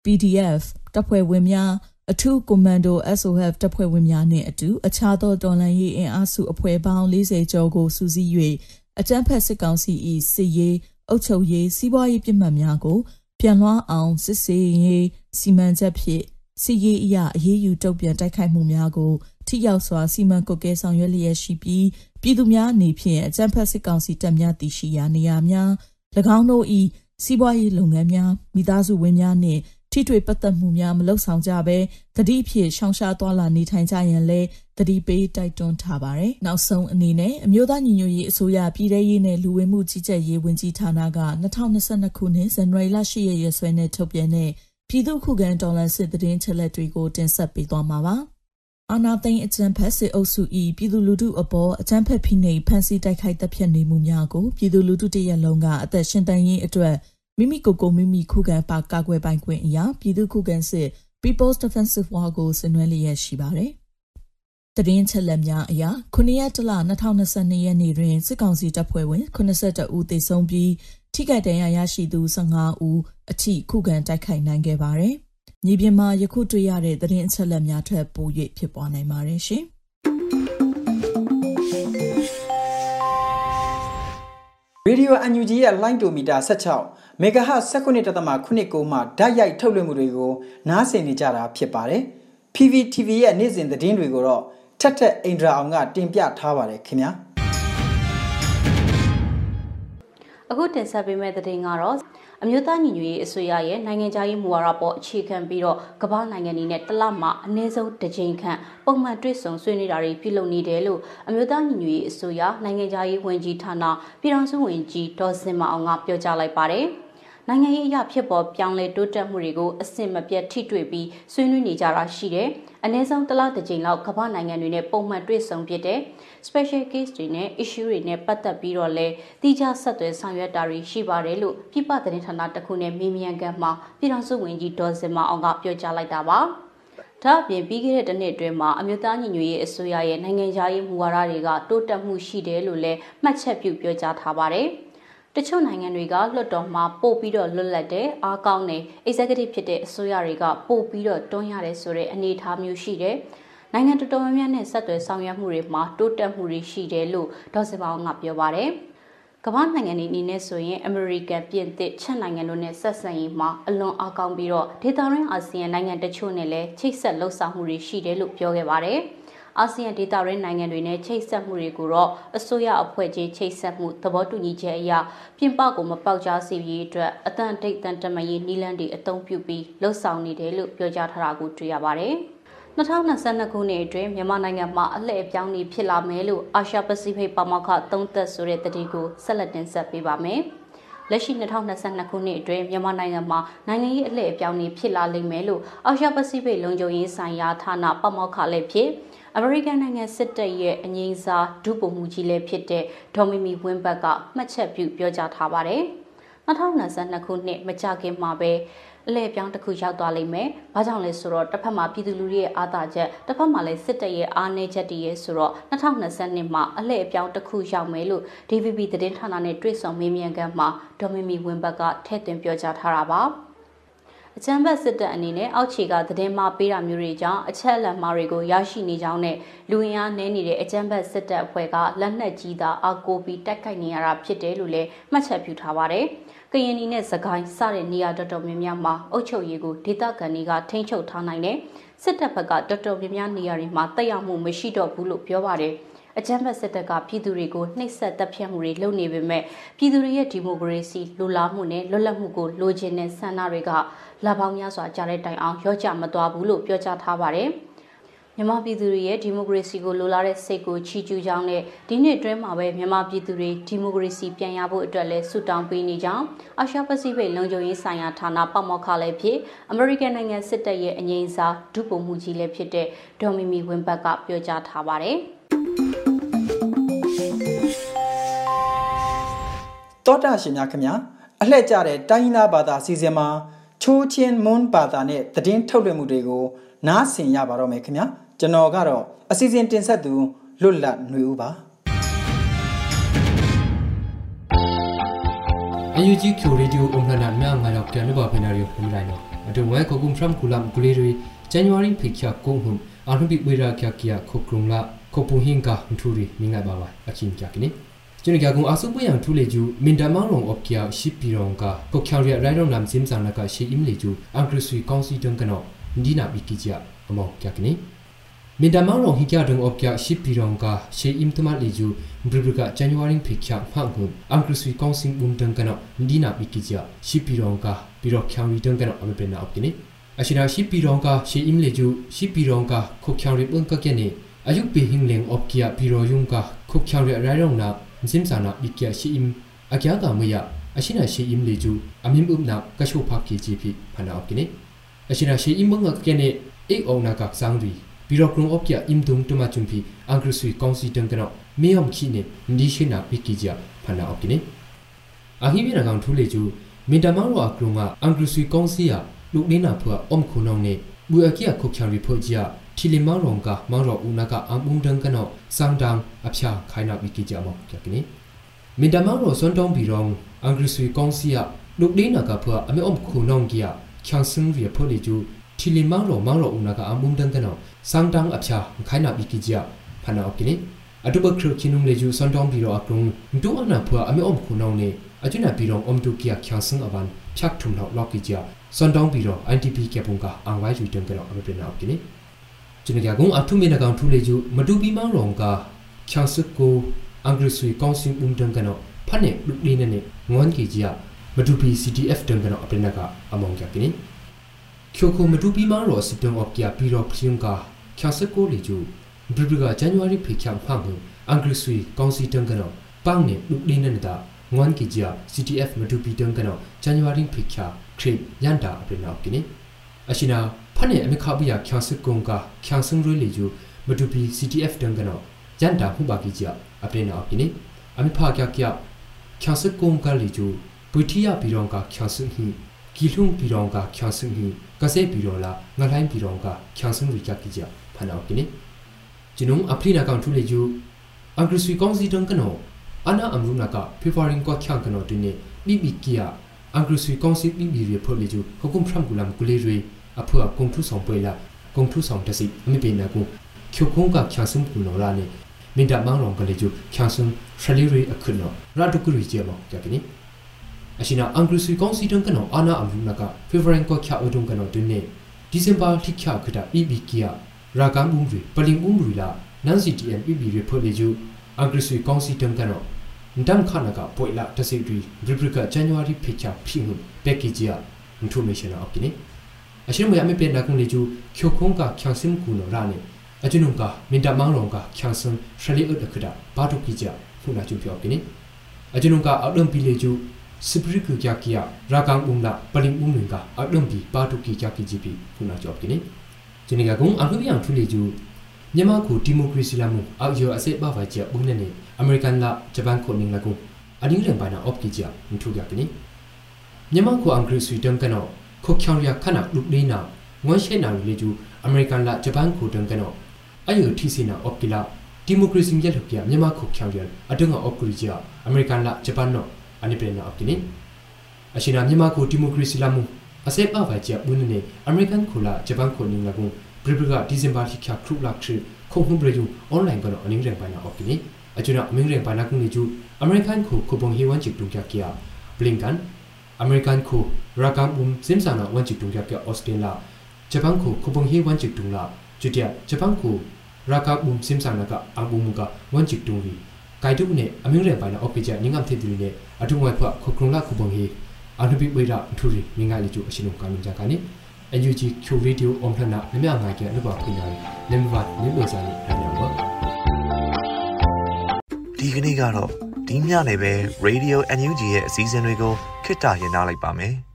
[0.03, 0.61] PDF
[0.93, 1.71] တပ်ဖွဲ့ဝင်များ
[2.11, 8.31] အထူးကွန်မန်ဒို SOF တပ်ဖွဲ့ဝင်များနှင့်အတူအခြားသောတော်လှန်ရေးအင်အားစုအဖွဲ့ပေါင်း40ကျော်ကိုစုစည်း၍
[8.99, 9.93] အကြမ်းဖက်စစ်ကောင်စီ၏
[10.33, 10.75] စစ်ရေး
[11.09, 12.97] အုပ်ချုပ်ရေးစီးပွားရေးပြစ်မှတ်များကို
[13.39, 15.05] ပြန်လွှမ်းအောင်စစ်ဆေးရေး
[15.39, 16.23] စီမံချက်ဖြင့်
[16.61, 19.13] စီရေးအရာအရေးယူတုံ့ပြန်တိုက်ခိုက်မှုများကို
[19.47, 21.85] ထိရောက်စွာစီမံကုတ်ကဲဆောင်ရွက်လျက်ရှိပြီး
[22.21, 25.69] ပြည်သူများအနေဖြင့်အကြံဖက်စစ်ကောင်စီတပ်များတည်ရှိရာနေရာများ၎
[26.37, 26.65] င်းတို့၏
[27.23, 31.77] စီးပွားရေးလုပ်ငန်းများမိသားစုဝင်များနှင့်ထိတွေ့ပတ်သက်မှုများမလုပ်ဆောင်ကြဘဲ
[32.17, 34.41] တတိဖြစ်ရှောင်ရှားသွားလာနေထိုင်ကြရန်လဲ
[34.77, 41.07] တတိပေးတိုက်တွန်းထားပါတယ်။နောက်ဆုံးအနေနဲ့အမျိုးသားညီညွတ်ရေးအစိုးရပြည်ထရေးနဲ့လူဝင်မှုကြီးကြပ်ရေးဝန်ကြီးဌာနက
[41.43, 44.51] 2022ခုနှစ်ဇန်နဝါရီလ10ရက်ရက်စွဲနဲ့ထုတ်ပြန်တဲ့
[44.89, 48.15] ပြည်သူ့ခုခံတော်လှန်စစ်တရင်ချက်လက်တွေကိုတင်ဆက်ပေးသွားမှာပါ။
[48.91, 50.41] အာနာသိန်းအကြံဖက်စစ်အုပ်စု၏
[50.77, 56.95] ပြည်သူလူထုအပေါ်အကြံဖက်ဖိနှိပ်ဖမ်းဆီးတိုက်ခိုက်တပ်ဖြတ်နေမှုများကိုပြည်သူလူထုတရက်လုံးကအသက်ရှင်တန်ရေးအတွက်
[57.37, 60.87] မိမိကိုယ်ကိုမိမိခုခံပါကာကွယ်ပိုင်ခွင့်အရာပြည်သူခုခံစစ်
[61.23, 63.71] People's Defensive War ကိုဆင်နွှဲလျက်ရှိပါတယ်။
[64.77, 66.71] တရင်ချက်လက်များအရာ9ရက်တလ
[67.19, 70.71] 2022ရက်နေ့တွင်စစ်ကောင်စီတပ်ဖွဲ့ဝင်82ဦးသေဆုံးပြီး
[71.17, 72.99] ထိခိုက်ဒဏ်ရာရရှိသူ15ဦး
[73.31, 75.15] အထိခုခံတိုက်ခိုက်နိုင်ခဲ့ပါတယ်။
[75.65, 79.63] ညီပြင်မှာယခုတွေ့ရတဲ့သတင်းအချက်အလက်များထက်ပို၍ဖြစ်ပွားနိုင်ပါတယ်ရှင်။
[84.87, 86.39] ရေဒီယို UNG ရဲ့ line to meter
[86.79, 90.31] 16 megahertz 19.89မှာဓာတ်ရိုက်ထုတ်လွှင့်မှုတွေကို
[90.69, 92.01] နားဆင်နေကြတာဖြစ်ပါတယ်။
[92.55, 94.43] PVTV ရဲ့နေ့စဉ်သတင်းတွေကိုတော့
[94.79, 97.11] ထက်ထက်အိန္ဒြာအောင်ကတင်ပြထားပါတယ်ခင်ဗျာ။
[100.51, 101.97] အခုတင်ဆက်ပေးမယ့်သတင်းကတော့
[102.43, 113.83] အမျိုးသားညီညွတ်ရေးအစိုးရရဲ့နိုင်ငံခြားရေးမူဝါဒပေါ်အခြေခံပြီးတော့ကမ္ဘာနိုင်ငံတွေနဲ့တလမှာအနည်းဆုံးတစ်ကြိမ်ခန့်ပုံမှန်တွေ့ဆုံဆွေးနွေးတာတွေပြုလုပ်နေတယ်လို့အမျိုးသားညီညွတ်ရေးအစိုးရနိုင်ငံခြားရေးဝန်ကြီးဌာန
[114.21, 116.87] ပြည်ထောင်စုဝန်ကြီးဒေါ်စင်မအောင်ကပြောကြားလိုက်ပါတယ်။
[117.49, 122.47] နိုင်ငံရေးအရာဖြစ်ပေါ်ပြောင်းလဲတိုးတက်မှုတွေကိုအဆင့်မပြတ်ထိတွေ့ပြီးဆွေးနွေးနေကြတာရှိတယ်။
[122.83, 125.99] အနည်းဆုံးတစ်လတစ်ကြိမ်လောက်ကမ္ဘာနိုင်ငံတွေနဲ့ပုံမှန်တွေ့ဆုံဖြစ်တဲ့
[126.47, 129.07] special case တွေနဲ့ issue တွေနဲ့ပတ်သက်ပြီးတော့လဲ
[129.41, 136.39] တိကျဆက်သွယ်ဆောင်ရွက်တာတွေရှိပါတယ်လို့ပြပသတင်းဌာနတစ်ခုနဲ့မေးမြန်းခန်းမှာပြည်ထောင်စုဝန်ကြီးဒေါ်စင်မအောင်ကပြောကြားလိုက်တာပါ။
[137.23, 144.69] ဒါအပြင်ပြီးခဲ့တဲ့တစ်နှစ်အတွင်းမှာအမျိုးသားညီညွတ်ရေးအစိုးရရဲ့နိုင်ငံခြားရေးမူဝါဒတွေကတိုးတက်မှုရှိတယ်လို့လည်းမှတ်ချက်ပြုပြောကြားထားပါတယ်။
[145.37, 153.15] တချို့နိုင်ငံတွေကလွှတ်တော်မှာပို့ပြီးတော့လွတ်လပ်တဲ့အားကောင်းတဲ့ executive ဖြစ်တဲ့အစိုးရတွေကပို့ပြီးတော့တွန်းရတယ်ဆိုတဲ့အနေအထားမျိုးရှိတယ်။
[153.73, 158.69] နိုင်ငံတော်တော်များများနဲ့ဆက်သွယ်ဆောင်ရွက်မှုတွေမှာတိုးတက်မှုတွေရှိတယ်လို့ဒေါ်စပောင်းကပြောပါတယ်။
[159.45, 168.99] ကမ္ဘာနိုင်ငံတွေအနေနဲ့ဆိုရင်အမေရိကန်ပြင်သစ်ချက်နိုင်ငံတို့နဲ့ဆက်ဆံရေးမှာအလွန်အားကောင်းပြီးတော့ဒေသတွင်းအာဆီယံနိုင်ငံတချို့နဲ့လည်းချိတ်ဆက်လှုပ်ဆောင်မှုတွေရှိတယ်လို့ပြောခဲ့ပါတယ်။
[169.59, 174.91] အာဆီယံဒေသရင်းနိုင်ငံတွေနဲ့ချိတ်ဆက်မှုတွေကိုတော့အစိုးရအဖွဲ့ချင်းချိတ်ဆက်မှုသဘောတူညီချက်အရ
[175.37, 182.15] ပြင်ပကိုမပေါက်ကြားစေရေးအတွက်အတန်တိတ်တန်တမရေးနီလန်တွေအသုံးပြုပြီးလှုပ်ဆောင်နေတယ်လို့ပြောကြားထားတာကိုတွေ့ရပါတယ်။
[182.77, 190.41] 2022ခုနှစ်အတွင်းမြန်မာနိုင်ငံမှာအလှည့်အပြောင်းနေဖြစ်လာမယ်လို့အာရှပစိဖိတ်ပါမောက္ခသုံးသက်ဆိုတဲ့တတိကိုဆက်လက်တင်ဆက်ပေးပါမယ်။
[191.11, 198.89] လက်ရှိ2022ခုနှစ်အတွင်းမြန်မာနိုင်ငံမှာနိုင်ငံရေးအလှည့်အပြောင်းနေဖြစ်လာလိမ့်မယ်လို့အာရှပစိဖိတ်လုံခြုံရေးဆိုင်ရာဌာနပမောက္ခလည်းဖြစ်
[199.37, 202.83] အမေရိကန်နိုင်ငံစစ်တပ်ရဲ့အငိမ့်စားဒုဗိုလ်မှူးကြီးလည်းဖြစ်တဲ့
[203.15, 205.83] ဒေါ်မီမီဝင်းဘတ်ကမှတ်ချက်ပြုပြောကြားထားပါတယ်။
[206.47, 208.51] 2022ခုနှစ်မကြခင်မှာပဲ
[209.07, 220.67] အလဲပြောင်းတစ်ခုရောက်သွားလိမ့်မယ်။ဘာကြောင့်လဲဆိုတော့တစ်ဖက်မှာပြည်သူလူထုရဲ့အားသာချက်တစ်ဖက်မှာလည်းစစ်တပ်ရဲ့အားနည်းချက်တွေရဲ့ဆိုတော့2022မှာအလဲအပြောင်းတစ်ခုရောက်မယ်လို့ DVB သတင်းဌာနနဲ့တွေ့ဆုံမေးမြန်းခန်းမှာ
[220.99, 223.23] ဒေါ်မီမီဝင်းဘတ်ကထည့်သွင်းပြောကြားထားတာပါ။
[224.39, 229.37] အကြံဖက်စစ်တပ်အနေနဲ့အောက်ခြေကသတင်းမှာပေးတာမျိုးတွေကြောင့်အချက်အလက်မှားတွေကိုရရှိနေကြောင်းနဲ့
[229.69, 236.05] လူဝင်အားနည်းနေတဲ့အကြံဖက်စစ်တပ်အဖွဲ့ကလက်နက်ကြီးသာအကိုပြီးတိုက်ခိုက်နေရတာဖြစ်တယ်လို့လည်းမှတ်ချက်ပြုထားပါတယ်။
[236.51, 241.57] ကရင်နီနဲ့စကိုင်းစတဲ့နေရာတော်တော်များများမှာအုပ်ချုပ်ရေးကိုဒေသခံတွေကထိန်းချုပ်ထားနိုင်တယ်။
[242.03, 245.75] စစ်တပ်ဘက်ကတော်တော်များများနေရာတွေမှာတက်ရောက်မှုမရှိတော့ဘူးလို့ပြောပါတယ်။
[246.19, 249.43] အကြမ်းဖက်စစ်တပ်ကပြည်သူတွေကိုနှိပ်စက်တပ်ဖြတ်မှုတွေလုပ်နေပေမဲ့
[249.77, 253.71] ပြည်သူတွေရဲ့ဒီမိုကရေစီလူလာမှုနဲ့လွတ်လပ်မှုကိုလိုချင်တဲ့ဆန္ဒတွေက
[254.25, 257.49] လပေါင်းများစွာကြားတဲ့တိုင်အောင်ရော့ကျမသွားဘူးလို့ပြောကြားထားပါတယ်။
[258.37, 266.25] မြန်မာပြည်သူတွေရဲ့ဒီမိုကရေစီကိုလိုလားတဲ့စိတ်ကိုချီးကျူးကြောင်းနဲ့ဒီနှစ်အတွင်းမှာပဲမြန်မာပြည်သူတွေဒီမိုကရေစီပြန်ရဖို့အတွက်လဲဆုတောင်းပေးနေကြောင်း
[266.59, 269.37] အာရှပစိဖိတ်လုံခြုံရေးဆိုင်ရာဌာနပမောက္ခလည်းဖြစ်
[269.71, 272.87] အမေရိကန်နိုင်ငံစစ်တပ်ရဲ့အငြိမ်းစားဒုဗိုလ်မှူးကြီးလည်းဖြစ်တဲ့
[273.21, 275.17] ဒေါ်မီမီဝင်းဘတ်ကပြောကြားထားပါတယ်။
[280.05, 280.93] တောတာရှင်များခင်ဗျာ
[281.41, 283.27] အလှည့်ကျတဲ့တိုင်းသားဘာသာစီစဉ်မှာ
[283.83, 286.43] ချိုးချင်းမွန်းဘာသာနဲ့သတင်းထုတ်လွှင့်မှုတွေကို
[286.87, 288.05] နားဆင်ရပါတော့မယ်ခင်ဗျာ
[288.39, 290.13] ကျွန်တော်ကတော့အစီအစဉ်တင်ဆက်သူ
[290.61, 291.49] လွတ်လပ်ຫນွေဦးပါ
[295.97, 301.11] အယူကြီးကျူရီဒီယိုအွန်လနာနာငါရောက်တယ်ဘာဖနာရီယိုမလိုက်နော်အတူဝဲကိုကုံဖရမ်ကူလမ်ကူလီရီ
[301.51, 304.79] ဇန်နဝါရီဖိချာကုံဟုန်အာနုဘိဝေရာကျကီယာခုကရုံလာ
[305.13, 307.69] ခုပူဟင်ကာထူရီမိငါဘာဝအချင်းကြကနီ
[308.25, 315.61] ကျွန်တော်ကအဆုပယံထူလေကျူမင်ဒမောင်ရောအော့ကီယာရှိပီရောကကိုချောင်ရရိုင်ရောနမ်စင်ဆန်နကရှိအင်လေကျူအန်ကရဆွီကောင်စီတန်ကနော
[316.03, 316.75] ဒီနာဘီကီချာ
[317.09, 317.71] အမောကကနီ
[318.61, 320.65] မင်ဒမောင်ရောဟီကျဒုံအော့ကီယာရှိပီရောက
[320.97, 321.87] ရှိအင်တမလေကျူ
[322.29, 325.77] ဘရဘကဇန်နဝါရီဖိချာဖန်ဟုအန်ကရဆွီကောင်စီဘုံတန်ကနော
[326.09, 327.65] ဒီနာဘီကီချာရှိပီရောက
[328.01, 329.69] ပီရောချောင်ရီတန်ကနောအမေပနာအော့ကီနီ
[330.19, 334.07] အရှိနာရှိပီရောကရှိအင်လေကျူရှိပီရောကခုချောင်ရီဘုံကကနီ
[334.47, 336.33] အယုပီဟင်းလင်အော့ကီယာပီရောယုံက
[336.69, 337.69] ခုချောင်ရီရိုင်ရောနာ
[338.03, 339.33] zim sana ikya shi im
[339.71, 340.43] akya ta muya
[340.75, 344.47] ashina shi im leju amim um na kasho phak ki ji phi phana op kine
[345.09, 346.35] ashina shi im manga ke ne
[346.69, 347.71] ek ong na ka sang ri
[348.09, 351.07] bi ro krung op kya im dung tuma chum phi angru sui kong si tang
[351.07, 353.55] kana me yom khi ne ndi shi na pi ki ja
[353.85, 354.39] phana op kine
[355.39, 356.51] a hi bi na gang thu leju
[356.87, 358.99] min ta mang ro akrung ga angru sui kong si ya
[359.33, 360.79] luk ne na phwa om khu nong ne
[361.09, 365.25] bu akya khok chang ri pho ji ya ထီလီမောင်ရောင်ကမောင်ရောဦးနာကအမုံဒံကနော
[365.57, 365.89] ဆောင်တံ
[366.27, 367.99] အဖျားခိုင်နာဝီကီကြမောင်ကြကနိ
[368.79, 370.09] မင်တမောင်ရောစွန်တောင်းဘီရောင်
[370.43, 371.37] အင်္ဂရိစီကောင်စီယ
[371.79, 373.65] လုတ်ဒိနာကဖွာအမေအုံခုနောင်ကီယ
[374.05, 375.15] ချန်စင်ရီဖိုလီကျူ
[375.59, 377.55] ထီလီမောင်ရောမောင်ရောဦးနာကအမုံဒံကနော
[377.89, 379.51] ဆောင်တံအဖျားခိုင်နာဝီကီကြ
[380.03, 380.53] ဖနာအကိနိ
[381.07, 382.99] အတုပခရခင်းနုံလေကျူစွန်တောင်းဘီရောအကုံ
[383.43, 384.89] ဒူအနာဖွာအမေအုံခုနောင်နေ
[385.25, 387.07] အကျွနာဘီရောင်အုံဒူကီယချန်စင်အဝန်
[387.37, 388.31] ဖြတ်ထုံလောက်လောက်ကီကြ
[388.77, 391.95] စွန်တောင်းဘီရော NTP ကေပုံကအန်ဝိုင်းယူတံကနောအမေပနာအကိနိ
[392.85, 395.43] ကျွန်တော်ကကုံအထုမေနကောင်ထူလေကျမတူပြီးမောင်းရောက
[396.09, 396.73] ချောင်စကို
[397.25, 399.89] အင်္ဂရိဆွေကောင်းစင်ဦးတန်ကနောဖတ်နေလူလေးနဲ့
[400.31, 400.95] ငွမ်းကြီးကြီး
[401.35, 402.97] မတူပြီး CTF တန်ကနောအပနက
[403.33, 403.89] အမောင်ကြကိနေ
[404.95, 407.45] ချိုကိုမတူပြီးမောင်းရောစစ်တန်အော့ကီယာပြီးတော့ဖြင်းက
[407.99, 408.71] ချောင်စကိုလေကျ
[409.35, 412.69] ဘရဘကဇန်နဝါရီဖေချမ်ဖန်ဘူးအင်္ဂရိဆွေကောင်းစီတန်ကနော
[413.05, 414.13] ပန်းနေလူလေးနဲ့တာ
[414.55, 417.65] ငွမ်းကြီးကြီး CTF မတူပြီးတန်ကနောဇန်နဝါရီဖေချာ
[417.99, 419.39] ခရစ်ယန်တာအပနကိနေ
[420.11, 420.39] အရှိနာ
[420.77, 422.31] ဖနဲ့အမခဘီယာချောင်စကုံက
[422.65, 423.45] ချောင်စံရွေးလေကျူ
[423.87, 425.19] မတူပီ CTF တန်ကနော
[425.61, 426.43] ရန်တာဟုပါကီကြ
[426.83, 427.47] အပရင်နာကိနေ
[427.97, 428.59] အမဖာကက
[429.41, 430.45] ချောင်စကုံကလေကျူ
[430.91, 432.45] ပူတီယာပီရောင်ကချောင်စဟီ
[432.97, 434.45] ကီလုံပီရောင်ကချောင်စဟီ
[434.81, 437.59] ကဆေပီရောလာငလိုင်းပီရောင်ကချောင်စရီကကီကြ
[437.95, 438.43] ဖနာကိနေ
[439.37, 440.59] ကျွန်ုံအပလီနာကောင်ထူလေကျူ
[441.39, 442.53] အဂရစီကောင်စီတန်ကနော
[443.07, 445.31] အနာအမရုနာကဖေဖော်ရင်ကချောင်ကနောတင်းနေ
[445.67, 446.25] ဘီဘီကီယာ
[446.77, 449.77] အဂရစီကောင်စီဘီဘီရဖော်လေကျူခုကုမ်ဖရမ်ကူလမ်ကူလေရီ
[450.21, 451.33] အဖွာကုံထုဆောင်ပွဲလာ
[451.75, 453.25] ကုံထုဆောင်တစီအမိပေနာကို
[453.73, 455.25] ချိုခုံးကချာဆုံကူလောလာနေ
[455.75, 457.25] မင်တမောင်ရောင်ကလေးကျချာဆုံ
[457.61, 459.99] ရှလီရီအခုနောရာဒုကူရီကျေမောကြကနိ
[461.01, 464.99] အရှင်နာအင်္ဂရိစီကောင်စီတန်ကနောအာနာအမှုနကဖေဗရင်ကိုချာအဒုံကနောတင်းနေ
[465.51, 469.29] ဒီဇင်ဘာထိချခတာ EBK ရာဂမ်ဘုံရီပလင်ဘုံရီလာ
[469.65, 471.07] နန်စီတီအန် EB ရီဖိုလေကျူ
[471.59, 472.61] အင်္ဂရိစီကောင်စီတန်က
[479.85, 482.97] နောဒမ်ခနာကပွိလာတစီရီဘရီဘရကဇန်နဝါရီဖိချာဖိမှုပက်ကီဂျီယာအင်ဖိုမေးရှင်းအော့ကိနိအရှင်မယမေပေနာကုံလေကျူချိုခုံးကချောင်စင်ကူနောရာနေ
[483.43, 487.05] အကျွနုံကမင်တမောင်ရောကချောင်စင်ရှလီအတ်ခဒဘာတုကီကြ
[487.41, 488.17] ဖုနာကျူပြောကိနေ
[488.95, 490.11] အကျွနုံကအောက်ဒမ်ပီလေကျူ
[490.67, 495.97] စပရိကူကြကီယာရာကန်ဥမနာပလင်ဥမင်ကအောက်ဒမ်ပီဘာတုကီကြကီဂျီပီဖုနာကြောကိနေ
[496.67, 498.01] ဂျနီကကုံအခုပြန်ထူလေကျူ
[498.75, 501.67] မြန်မာကိုဒီမိုကရေစီလာမှုအောက်ရောအစိပ်ပါပါကြဘုန်းနေ
[501.99, 503.53] အမေရိကန်လာဂျပန်ကိုနင်းလာကုံ
[504.03, 505.85] အဒင်းရန်ပါနာအော့ကီကြမထူကြကိနေ
[506.93, 508.25] မြန်မာကိုအင်္ဂရိစီတန်ကနော
[508.65, 509.99] ခုချောင်ရခနာလူလေးနာ
[510.45, 511.29] ငွန်ရှေနာရီလေကျူ
[511.65, 513.11] အမေရိကန်လာဂျပန်ကိုတန်ကနော
[513.67, 514.79] အယုထီစီနာအော့ကီလာ
[515.25, 516.99] ဒီမိုကရေစီရက်လောက်ပြမြန်မာခုချောင်ရ
[517.31, 518.15] အတုံအော့ကရီဂျာ
[518.47, 519.45] အမေရိကန်လာဂျပန်နော
[519.83, 520.55] အနိပရနာအော့ကီနီ
[521.55, 523.01] အရှိနာမြန်မာကိုဒီမိုကရေစီလာမှု
[523.47, 526.45] အစက်အဝါကျဘုန်းနေအမေရိကန်ကိုလာဂျပန်ကိုနင်းလာကု
[526.83, 528.55] ဘရီဘရီကဒီဇင်ဘာထိခါခရုလာခရီ
[528.91, 531.15] ခုံခုံဘရီဂျူအွန်လိုင်းကတော့အနင်းရန်ပိုင်နာအော့ကီနီ
[531.57, 532.81] အကျွနာအမင်းရန်ပိုင်နာကုနေကျူ
[533.21, 535.09] အမေရိကန်ကိုခုပုံဟီဝမ်ချီတူကြကီယာ
[535.57, 535.95] ဘလင်ကန်
[536.63, 537.17] American ko
[537.57, 539.91] rakam um simsana wanchi tungya ke Australia
[540.51, 542.09] Japan ko kubong hi wanchi tungla
[542.41, 543.39] jutia Japan ko
[543.87, 546.55] rakam um simsana ka angum ka wanchi tungri
[547.01, 550.91] kaidu ne amire ba na opija ningam the dili ne atu ngwa phwa khokrungla kubong
[550.91, 551.09] hi
[551.57, 554.19] anubi weira thuri ninga li ju ashinu kanun ja kani
[554.73, 557.45] NUG Q radio om thana namya ngai ke anuba khina
[557.89, 559.47] lemwa ne lo sa ni anya ba
[561.99, 562.69] ဒီကနေ့ကတော့
[563.07, 563.73] ဒီညနေပဲ
[564.05, 565.73] Radio NUG ရဲ့အစည်းအဝေးတွေကို
[566.05, 567.13] ခਿੱတရနာလိုက်ပါမယ်။